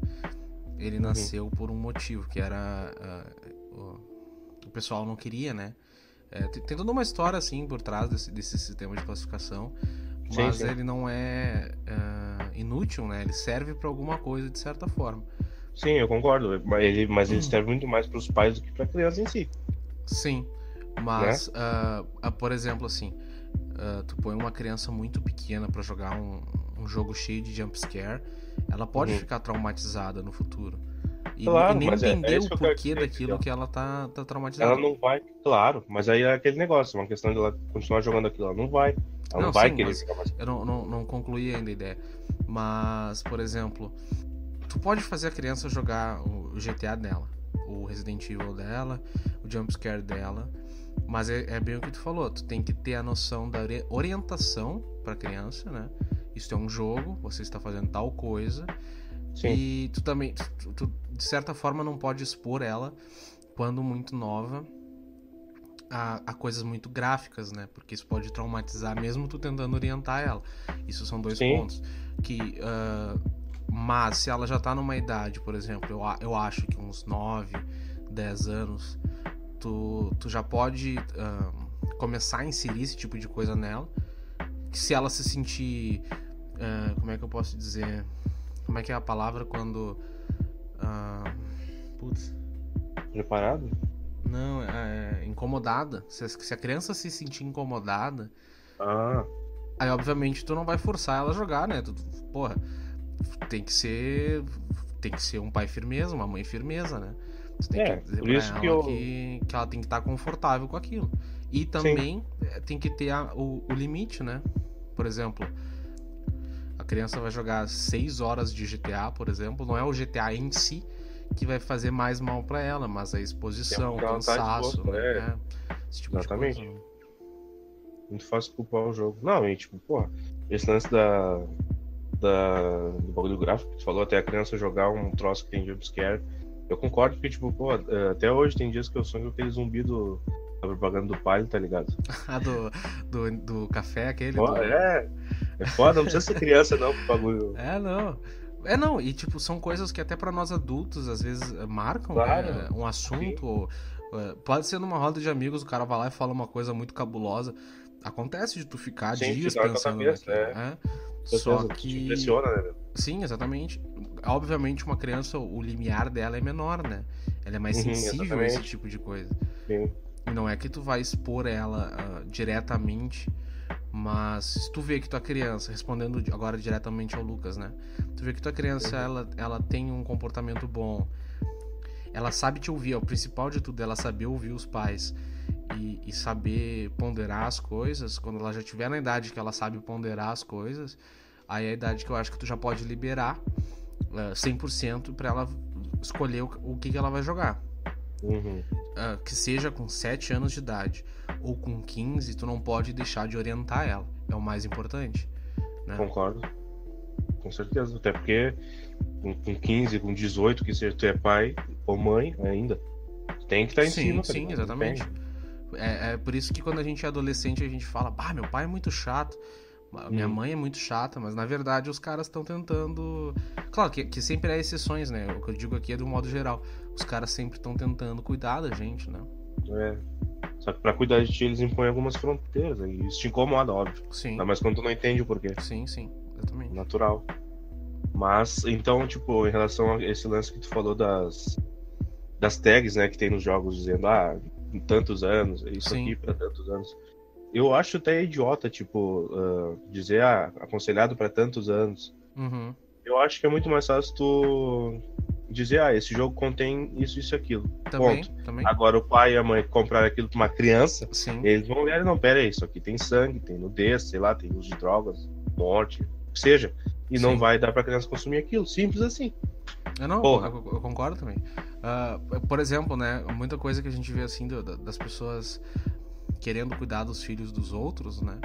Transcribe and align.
Ele 0.80 0.97
uhum. 0.97 1.04
nasceu 1.04 1.43
uhum. 1.45 1.50
por 1.50 1.71
um 1.71 1.76
motivo, 1.76 2.28
que 2.30 2.39
era. 2.39 2.91
Uh, 3.76 3.80
o, 3.80 4.67
o, 4.67 4.69
pessoal 4.69 5.06
não 5.06 5.15
queria, 5.15 5.54
né? 5.54 5.73
É, 6.32 6.43
tem, 6.47 6.62
tem, 6.63 6.78
toda 6.78 6.91
uma 6.91 7.02
história, 7.02 7.38
assim, 7.38 7.67
por 7.67 7.82
trás 7.82 8.10
desse, 8.10 8.32
desse 8.32 8.58
sistema 8.58 8.95
de 8.95 9.04
classificação. 9.04 9.73
Mas 10.36 10.58
sim, 10.58 10.65
sim. 10.65 10.71
ele 10.71 10.84
não 10.84 11.10
é 11.10 11.71
uh, 11.88 12.58
inútil, 12.58 13.08
né? 13.08 13.21
Ele 13.23 13.34
serve 13.34 13.73
para 13.73 13.88
alguma 13.88 14.17
coisa, 14.17 14.50
de 14.50 14.60
certa 14.60 14.88
forma. 14.88 15.23
Sim, 15.73 15.91
eu 15.91 16.08
concordo. 16.08 16.62
Mas 16.65 16.84
ele, 16.84 17.08
mas 17.08 17.32
ele 17.32 17.41
serve 17.41 17.67
muito 17.67 17.88
mais 17.88 18.08
para 18.08 18.17
os 18.17 18.28
pais 18.28 18.56
do 18.56 18.62
que 18.62 18.71
para 18.71 18.86
a 18.86 18.88
criança 18.88 19.21
em 19.21 19.28
si. 19.28 19.50
Sim. 20.06 20.45
Mas, 21.02 21.52
né? 21.52 21.60
uh, 21.60 22.28
uh, 22.28 22.32
por 22.32 22.52
exemplo, 22.52 22.86
assim, 22.86 23.14
uh, 23.74 24.04
tu 24.04 24.16
põe 24.18 24.36
uma 24.36 24.52
criança 24.52 24.92
muito 24.92 25.22
pequena 25.22 25.68
para 25.68 25.82
jogar 25.82 26.20
um, 26.20 26.42
um, 26.78 26.88
jogo 26.88 27.14
cheio 27.14 27.42
de 27.42 27.54
jumpscare, 27.54 28.22
ela 28.72 28.88
pode 28.88 29.14
uhum. 29.14 29.20
ficar 29.20 29.40
traumatizada 29.40 30.22
no 30.22 30.32
futuro. 30.32 30.80
E, 31.36 31.46
claro, 31.46 31.76
e 31.76 31.80
nem 31.80 31.94
entender 31.94 32.34
é, 32.34 32.36
é 32.36 32.40
o 32.40 32.50
porquê 32.50 32.96
daquilo 32.96 33.38
que 33.38 33.50
ela 33.50 33.68
tá, 33.68 34.10
tá 34.10 34.26
traumatizada. 34.26 34.72
Ela 34.72 34.82
não 34.82 34.96
vai, 34.96 35.22
claro, 35.44 35.84
mas 35.88 36.10
aí 36.10 36.24
é 36.24 36.34
aquele 36.34 36.58
negócio, 36.58 37.00
uma 37.00 37.06
questão 37.06 37.32
de 37.32 37.38
ela 37.38 37.56
continuar 37.72 38.02
jogando 38.02 38.28
aquilo, 38.28 38.46
ela 38.46 38.56
não 38.56 38.68
vai. 38.68 38.96
Ela 39.32 39.42
não, 39.42 39.42
não 39.48 39.52
vai 39.52 39.70
sim, 39.70 39.76
querer 39.76 39.94
ficar 39.94 40.16
mais. 40.16 40.34
Eu 40.38 40.46
não, 40.46 40.66
não, 40.66 40.86
não 40.86 41.06
concluí 41.06 41.54
ainda 41.54 41.70
a 41.70 41.74
ideia. 41.74 41.98
Mas, 42.48 43.22
por 43.22 43.40
exemplo, 43.40 43.94
tu 44.68 44.80
pode 44.80 45.02
fazer 45.02 45.28
a 45.28 45.32
criança 45.32 45.70
jogar 45.70 46.22
o 46.22 46.54
GTA 46.56 46.96
dela, 46.96 47.28
o 47.68 47.86
Resident 47.86 48.28
Evil 48.30 48.56
dela, 48.56 49.00
o 49.44 49.52
jumpscare 49.52 50.02
dela 50.02 50.50
mas 51.08 51.30
é, 51.30 51.46
é, 51.56 51.60
bem 51.60 51.76
o 51.76 51.82
que 51.82 51.91
tu 51.91 52.00
falou, 52.00 52.30
tu 52.30 52.43
tem 52.43 52.62
que 52.62 52.74
ter 52.74 52.96
a 52.96 53.04
noção 53.04 53.50
da 53.50 53.60
orientação 53.89 54.84
para 55.04 55.15
criança, 55.15 55.72
né? 55.72 55.89
Isso 56.36 56.54
é 56.54 56.58
um 56.58 56.70
jogo, 56.70 57.17
você 57.22 57.41
está 57.41 57.60
fazendo 57.60 57.88
tal 57.88 58.12
coisa. 58.12 58.65
Sim. 59.34 59.48
E 59.50 59.89
tu 59.89 60.02
também, 60.02 60.36
tu, 60.60 60.74
tu, 60.74 60.93
de 61.12 61.24
certa 61.24 61.54
forma, 61.54 61.84
não 61.84 61.98
pode 61.98 62.24
expor 62.24 62.62
ela 62.62 62.93
quando 63.56 63.82
muito 63.82 64.15
nova 64.15 64.65
a, 65.89 66.22
a, 66.28 66.34
coisas 66.34 66.63
muito 66.63 66.89
gráficas, 66.89 67.52
né? 67.52 67.67
Porque 67.74 67.96
isso 67.96 68.06
pode 68.06 68.32
traumatizar 68.32 69.00
mesmo 69.00 69.28
tu 69.28 69.39
tentando 69.39 69.74
orientar 69.76 70.28
ela. 70.28 70.41
Isso 70.88 71.06
são 71.06 71.22
dois 71.22 71.38
Sim. 71.38 71.56
pontos. 71.58 71.82
Que, 72.22 72.60
uh, 72.60 73.20
mas 73.72 74.17
se 74.17 74.30
ela 74.30 74.46
já 74.46 74.60
tá 74.60 74.76
numa 74.76 74.98
idade, 74.98 75.39
por 75.41 75.56
exemplo, 75.56 75.89
eu, 75.89 76.02
eu 76.22 76.36
acho 76.36 76.65
que 76.67 76.80
uns 76.80 77.06
9, 77.06 77.56
10 78.12 78.48
anos, 78.48 79.00
tu, 79.60 80.13
tu 80.20 80.30
já 80.30 80.41
pode 80.43 80.98
uh, 80.98 81.96
começar 81.98 82.39
a 82.39 82.46
inserir 82.46 82.84
esse 82.84 82.96
tipo 82.96 83.17
de 83.17 83.28
coisa 83.28 83.56
nela. 83.56 83.88
Que 84.72 84.78
se 84.78 84.93
ela 84.93 85.10
se 85.10 85.24
sentir. 85.24 86.02
Uh, 86.56 87.00
como 87.00 87.12
é 87.12 87.17
que 87.17 87.24
eu 87.24 87.30
posso 87.30 87.58
dizer? 87.58 88.06
Como 88.65 88.78
é 88.80 88.84
que 88.84 88.91
é 88.91 88.96
a 88.96 89.02
palavra 89.02 89.46
quando. 89.46 89.98
Uh, 90.76 91.98
putz. 91.98 92.36
Preparado? 93.12 93.70
Não, 94.30 94.62
é, 94.62 95.22
é 95.22 95.26
incomodada. 95.26 96.06
Se, 96.10 96.28
se, 96.28 96.54
a 96.54 96.58
criança 96.58 96.93
se 96.93 97.10
sentir 97.10 97.43
incomodada. 97.43 98.30
Ah. 98.80 99.26
Aí, 99.80 99.89
obviamente, 99.89 100.43
tu 100.43 100.54
não 100.54 100.65
vai 100.65 100.78
forçar 100.78 101.20
ela 101.20 101.32
a 101.32 101.34
jogar, 101.34 101.67
né? 101.67 101.82
Tu, 101.82 101.93
porra, 102.32 102.56
tem 103.50 103.63
que 103.63 103.74
ser. 103.74 104.43
Tem 105.00 105.12
que 105.12 105.22
ser 105.22 105.39
um 105.39 105.50
pai 105.50 105.67
firmeza, 105.67 106.15
uma 106.15 106.28
mãe 106.28 106.43
firmeza, 106.43 107.00
né? 107.00 107.15
Você 107.60 107.70
tem 107.70 107.82
é, 107.82 107.98
que 107.98 108.04
dizer 108.04 108.22
pra 108.22 108.34
ela 108.34 108.60
que, 108.60 108.65
eu... 108.65 108.84
que, 108.84 109.41
que, 109.48 109.56
ela 109.56 109.67
tem 109.67 109.80
que 109.80 109.86
estar 109.86 110.02
confortável 110.02 110.67
com 110.67 110.76
aquilo. 110.76 111.10
E 111.52 111.65
também 111.65 112.20
Sim. 112.20 112.48
É, 112.52 112.60
tem 112.60 112.78
que 112.78 112.89
ter 112.89 113.10
a, 113.10 113.34
o, 113.34 113.63
o 113.70 113.74
limite, 113.74 114.22
né? 114.22 114.41
Por 114.96 115.06
exemplo, 115.06 115.48
a 116.78 116.84
criança 116.84 117.20
vai 117.20 117.32
jogar 117.32 117.67
6 117.67 118.22
horas 118.22 118.54
de 118.54 118.65
GTA, 118.65 119.12
por 119.12 119.30
exemplo, 119.30 119.65
não 119.65 119.78
é 119.78 119.84
o 119.84 119.91
GTA 119.91 120.34
em 120.34 120.52
si 120.52 120.84
que 121.36 121.46
vai 121.46 121.60
fazer 121.60 121.91
mais 121.91 122.20
mal 122.20 122.43
para 122.43 122.62
ela, 122.62 122.88
mas 122.88 123.13
a 123.13 123.20
exposição, 123.20 123.96
o 123.96 124.00
tá 124.00 124.08
cansaço, 124.08 124.84
tá 124.84 124.91
né? 124.91 125.38
É, 125.70 125.76
tipo 125.91 126.17
Exatamente. 126.17 126.70
Muito 128.10 128.26
fácil 128.26 128.54
culpar 128.54 128.84
o 128.84 128.93
jogo. 128.93 129.17
Não, 129.22 129.48
e 129.48 129.56
tipo, 129.56 129.78
porra, 129.80 130.10
esse 130.50 130.70
lance 130.70 130.89
da, 130.89 131.39
da, 132.20 132.89
do 132.89 133.12
bagulho 133.12 133.38
gráfico 133.38 133.72
que 133.72 133.78
tu 133.78 133.84
falou, 133.84 134.04
até 134.04 134.17
a 134.17 134.24
criança 134.24 134.58
jogar 134.58 134.89
um 134.89 135.12
troço 135.12 135.46
que 135.46 135.52
tem 135.52 135.65
jumpscare 135.65 136.22
eu 136.70 136.78
concordo 136.78 137.18
que, 137.18 137.30
tipo, 137.30 137.52
pô, 137.52 137.74
é, 137.74 138.10
até 138.12 138.32
hoje 138.32 138.56
tem 138.56 138.72
dias 138.72 138.90
que 138.90 138.98
eu 138.98 139.04
sonho 139.04 139.26
com 139.26 139.30
aquele 139.32 139.50
zumbi 139.50 139.84
do, 139.84 140.22
da 140.62 140.68
propaganda 140.68 141.08
do 141.08 141.18
Palio, 141.22 141.48
tá 141.48 141.60
ligado? 141.60 141.88
ah, 142.28 142.40
do, 142.40 142.72
do, 143.10 143.38
do 143.38 143.68
café 143.70 144.10
aquele? 144.10 144.38
Pô, 144.38 144.48
do... 144.48 144.58
É, 144.58 145.10
é 145.60 145.66
foda, 145.68 145.94
não 145.96 146.04
precisa 146.04 146.22
ser 146.22 146.36
criança 146.36 146.76
não 146.78 146.94
pro 146.94 147.08
bagulho. 147.08 147.54
É, 147.58 147.80
não. 147.80 148.18
É, 148.66 148.76
não, 148.76 149.00
e 149.00 149.14
tipo, 149.14 149.40
são 149.40 149.60
coisas 149.60 149.92
que 149.92 150.02
até 150.02 150.16
para 150.16 150.32
nós 150.32 150.52
adultos 150.52 151.08
às 151.08 151.22
vezes 151.22 151.54
marcam 151.68 152.16
claro. 152.16 152.54
né? 152.54 152.70
um 152.74 152.86
assunto, 152.86 153.70
É, 154.14 154.36
pode 154.44 154.66
ser 154.68 154.80
numa 154.80 154.98
roda 154.98 155.20
de 155.20 155.30
amigos, 155.30 155.62
o 155.62 155.66
cara 155.66 155.86
vai 155.86 156.00
lá 156.00 156.08
e 156.08 156.12
fala 156.12 156.34
uma 156.34 156.48
coisa 156.48 156.74
muito 156.74 156.94
cabulosa. 156.94 157.54
Acontece 158.04 158.58
de 158.58 158.66
tu 158.66 158.78
ficar 158.78 159.16
dias 159.16 159.54
pensando 159.54 160.00
cabeça, 160.00 160.30
naquilo. 160.30 160.60
é. 160.60 160.68
é. 160.74 160.78
Com 161.30 161.38
Só 161.38 161.60
certeza, 161.60 161.68
te 161.68 161.88
que. 161.88 162.04
impressiona, 162.04 162.48
né? 162.48 162.72
Sim, 162.96 163.24
exatamente. 163.24 163.82
Obviamente, 164.26 164.86
uma 164.86 164.98
criança, 164.98 165.38
o 165.38 165.62
limiar 165.62 166.10
dela 166.10 166.38
é 166.38 166.42
menor, 166.42 166.84
né? 166.88 167.04
Ela 167.46 167.56
é 167.58 167.60
mais 167.60 167.78
Uhum, 167.78 167.84
sensível 167.84 168.40
a 168.40 168.46
esse 168.46 168.56
exatamente. 168.56 168.70
tipo 168.70 168.90
de 168.90 169.00
coisa. 169.00 169.34
Sim. 169.68 169.92
E 170.26 170.32
não 170.32 170.48
é 170.48 170.56
que 170.58 170.68
tu 170.68 170.82
vai 170.82 171.00
expor 171.00 171.46
ela 171.46 171.90
ah, 171.94 172.24
diretamente, 172.30 173.30
mas 173.92 174.46
se 174.46 174.72
tu 174.72 174.82
vê 174.82 175.00
que 175.00 175.08
tua 175.08 175.22
criança, 175.22 175.72
respondendo 175.72 176.22
agora 176.34 176.58
diretamente 176.58 177.16
ao 177.16 177.24
Lucas, 177.24 177.56
né? 177.56 177.72
Tu 178.16 178.24
vê 178.24 178.34
que 178.34 178.42
tua 178.42 178.52
criança, 178.52 178.98
Uhum. 178.98 179.04
ela, 179.04 179.30
ela 179.38 179.60
tem 179.62 179.92
um 179.92 180.04
comportamento 180.04 180.68
bom, 180.68 181.08
ela 182.14 182.32
sabe 182.32 182.60
te 182.60 182.70
ouvir, 182.70 182.94
é 182.94 182.98
o 182.98 183.02
principal 183.02 183.50
de 183.50 183.62
tudo, 183.62 183.82
ela 183.82 183.96
saber 183.96 184.26
ouvir 184.26 184.52
os 184.52 184.66
pais 184.66 185.14
e, 185.74 186.02
e 186.06 186.12
saber 186.12 186.90
ponderar 186.98 187.46
as 187.46 187.60
coisas, 187.60 188.20
quando 188.20 188.40
ela 188.40 188.52
já 188.52 188.62
tiver 188.62 188.90
na 188.90 188.98
idade 188.98 189.32
que 189.32 189.40
ela 189.40 189.52
sabe 189.52 189.80
ponderar 189.80 190.30
as 190.30 190.44
coisas, 190.44 190.98
aí 191.48 191.66
é 191.66 191.70
a 191.70 191.74
idade 191.74 192.04
que 192.04 192.12
eu 192.12 192.16
acho 192.16 192.32
que 192.32 192.38
tu 192.38 192.46
já 192.46 192.58
pode 192.58 192.84
liberar 192.84 193.40
ah, 194.14 194.34
100% 194.34 195.14
pra 195.14 195.30
ela 195.30 195.50
escolher 196.02 196.44
o, 196.44 196.52
o 196.64 196.78
que, 196.78 196.92
que 196.92 196.98
ela 196.98 197.10
vai 197.10 197.24
jogar 197.24 197.62
Uhum. 198.24 198.64
ah, 198.96 199.18
que 199.24 199.36
seja 199.36 199.70
com 199.70 199.88
7 199.88 200.34
anos 200.34 200.52
de 200.52 200.60
idade 200.60 201.06
ou 201.42 201.56
com 201.56 201.82
15, 201.82 202.36
tu 202.36 202.46
não 202.46 202.60
pode 202.60 202.94
deixar 202.94 203.28
de 203.28 203.38
orientar 203.38 203.88
ela. 203.88 204.08
É 204.30 204.36
o 204.36 204.42
mais 204.42 204.66
importante. 204.66 205.30
Né? 205.86 205.96
Concordo. 205.98 206.42
Com 207.42 207.52
certeza. 207.52 207.96
Até 207.96 208.12
porque 208.12 208.54
com, 209.22 209.34
com 209.34 209.56
15, 209.56 210.00
com 210.00 210.14
18, 210.14 210.66
que 210.66 210.74
seja 210.74 210.96
tu 210.96 211.06
é 211.06 211.14
pai 211.14 211.56
ou 211.86 211.98
mãe 211.98 212.36
ainda, 212.44 212.80
tem 213.48 213.66
que 213.66 213.72
estar 213.72 213.86
em 213.86 213.90
sim, 213.90 214.02
cima. 214.02 214.22
tá 214.22 214.34
sim, 214.34 214.40
ligado? 214.40 214.54
exatamente. 214.54 215.04
É, 215.74 216.14
é 216.14 216.18
por 216.18 216.34
isso 216.34 216.54
que 216.54 216.62
quando 216.62 216.80
a 216.80 216.84
gente 216.84 217.06
é 217.06 217.08
adolescente, 217.08 217.64
a 217.64 217.70
gente 217.70 217.86
fala, 217.86 218.10
bah, 218.10 218.34
meu 218.34 218.48
pai 218.50 218.64
é 218.64 218.68
muito 218.68 218.90
chato. 218.90 219.38
Minha 220.10 220.28
Hum. 220.28 220.34
mãe 220.34 220.52
é 220.52 220.56
muito 220.56 220.78
chata, 220.78 221.20
mas 221.20 221.34
na 221.36 221.46
verdade 221.46 221.90
os 221.90 222.00
caras 222.00 222.28
estão 222.28 222.44
tentando. 222.44 223.34
Claro 223.72 223.92
que, 223.92 224.06
que 224.06 224.22
sempre 224.22 224.52
há 224.52 224.58
exceções, 224.58 225.10
né? 225.10 225.28
O 225.34 225.42
que 225.42 225.52
eu 225.52 225.56
digo 225.56 225.76
aqui 225.76 225.94
é 225.94 225.98
do 225.98 226.06
modo 226.08 226.30
geral. 226.30 226.62
Os 226.96 227.04
caras 227.04 227.32
sempre 227.32 227.58
estão 227.58 227.76
tentando 227.76 228.22
cuidar 228.22 228.62
da 228.62 228.72
gente, 228.74 229.10
né? 229.10 229.20
É. 229.70 229.98
Só 230.60 230.74
que 230.74 230.80
pra 230.80 230.94
cuidar 230.94 231.24
de 231.24 231.32
ti, 231.32 231.46
eles 231.46 231.60
impõem 231.60 231.88
algumas 231.90 232.16
fronteiras. 232.16 232.80
E 232.90 233.06
isso 233.08 233.20
te 233.20 233.28
incomoda, 233.28 233.72
óbvio. 233.74 234.04
Sim, 234.12 234.30
Ainda 234.32 234.46
mais 234.46 234.60
quando 234.60 234.76
tu 234.76 234.82
não 234.82 234.92
entende 234.92 235.22
o 235.22 235.26
porquê. 235.26 235.50
sim, 235.62 235.86
sim, 235.86 236.12
exatamente. 236.38 236.74
Natural. 236.74 237.24
Mas, 238.14 238.64
então, 238.66 239.08
tipo, 239.08 239.48
em 239.48 239.52
relação 239.52 239.94
a 239.96 240.04
esse 240.04 240.28
lance 240.28 240.52
que 240.52 240.60
tu 240.60 240.68
falou 240.70 240.96
das, 240.96 241.58
das 242.40 242.58
tags, 242.58 242.96
né, 242.96 243.08
que 243.08 243.18
tem 243.18 243.30
nos 243.30 243.44
jogos 243.44 243.76
dizendo, 243.76 244.08
ah, 244.08 244.36
tantos 244.88 245.24
anos, 245.24 245.64
isso 245.72 245.90
Sim. 245.90 246.02
aqui 246.04 246.16
pra 246.16 246.34
tantos 246.34 246.68
anos. 246.70 246.96
Eu 247.54 247.74
acho 247.74 247.98
até 247.98 248.24
idiota, 248.24 248.70
tipo, 248.70 249.30
ah, 249.34 249.76
dizer, 249.92 250.22
ah, 250.22 250.52
aconselhado 250.60 251.16
pra 251.16 251.30
tantos 251.30 251.70
anos. 251.70 252.14
Uhum. 252.36 252.74
Eu 253.06 253.18
acho 253.20 253.40
que 253.40 253.46
é 253.46 253.50
muito 253.50 253.70
mais 253.70 253.86
fácil 253.88 254.14
tu 254.16 255.02
dizer, 255.50 255.80
ah, 255.80 255.96
esse 255.96 256.14
jogo 256.14 256.36
contém 256.36 256.92
isso, 256.98 257.18
isso 257.20 257.34
e 257.34 257.38
aquilo. 257.38 257.68
Também, 257.90 258.22
Ponto. 258.22 258.44
também. 258.44 258.68
Agora, 258.68 258.98
o 258.98 259.02
pai 259.04 259.34
e 259.34 259.38
a 259.38 259.44
mãe 259.44 259.64
comprar 259.64 260.04
aquilo 260.04 260.28
pra 260.28 260.36
uma 260.36 260.50
criança, 260.50 261.08
Sim. 261.14 261.40
eles 261.44 261.68
vão 261.68 261.84
olhar, 261.84 262.04
não, 262.04 262.18
pera 262.18 262.40
aí, 262.40 262.50
isso 262.50 262.66
aqui 262.66 262.82
tem 262.82 262.98
sangue, 262.98 263.40
tem 263.40 263.58
nudez, 263.58 264.04
sei 264.10 264.20
lá, 264.20 264.36
tem 264.36 264.52
uso 264.54 264.70
de 264.70 264.78
drogas, 264.78 265.28
morte, 265.58 266.04
o 266.04 266.32
que 266.34 266.40
seja. 266.40 266.74
E 267.10 267.18
não 267.18 267.32
Sim. 267.32 267.38
vai 267.38 267.58
dar 267.58 267.72
pra 267.72 267.82
criança 267.84 268.10
consumir 268.10 268.38
aquilo, 268.40 268.68
simples 268.68 269.02
assim. 269.02 269.34
Eu 269.98 270.08
não, 270.10 270.22
Porra. 270.22 270.50
eu, 270.50 270.56
eu 270.74 270.82
concordo 270.82 271.18
também. 271.18 271.38
Ah, 271.82 272.20
por 272.50 272.60
exemplo, 272.60 272.98
né, 272.98 273.24
muita 273.34 273.58
coisa 273.58 273.82
que 273.82 273.88
a 273.88 273.92
gente 273.92 274.12
vê 274.12 274.22
assim 274.24 274.46
do- 274.48 274.62
da- 274.62 274.76
das 274.76 274.98
pessoas 274.98 275.62
querendo 276.39 276.76
cuidar 276.78 277.04
dos 277.04 277.23
filhos 277.23 277.52
dos 277.52 277.73
outros, 277.73 278.21
né? 278.21 278.39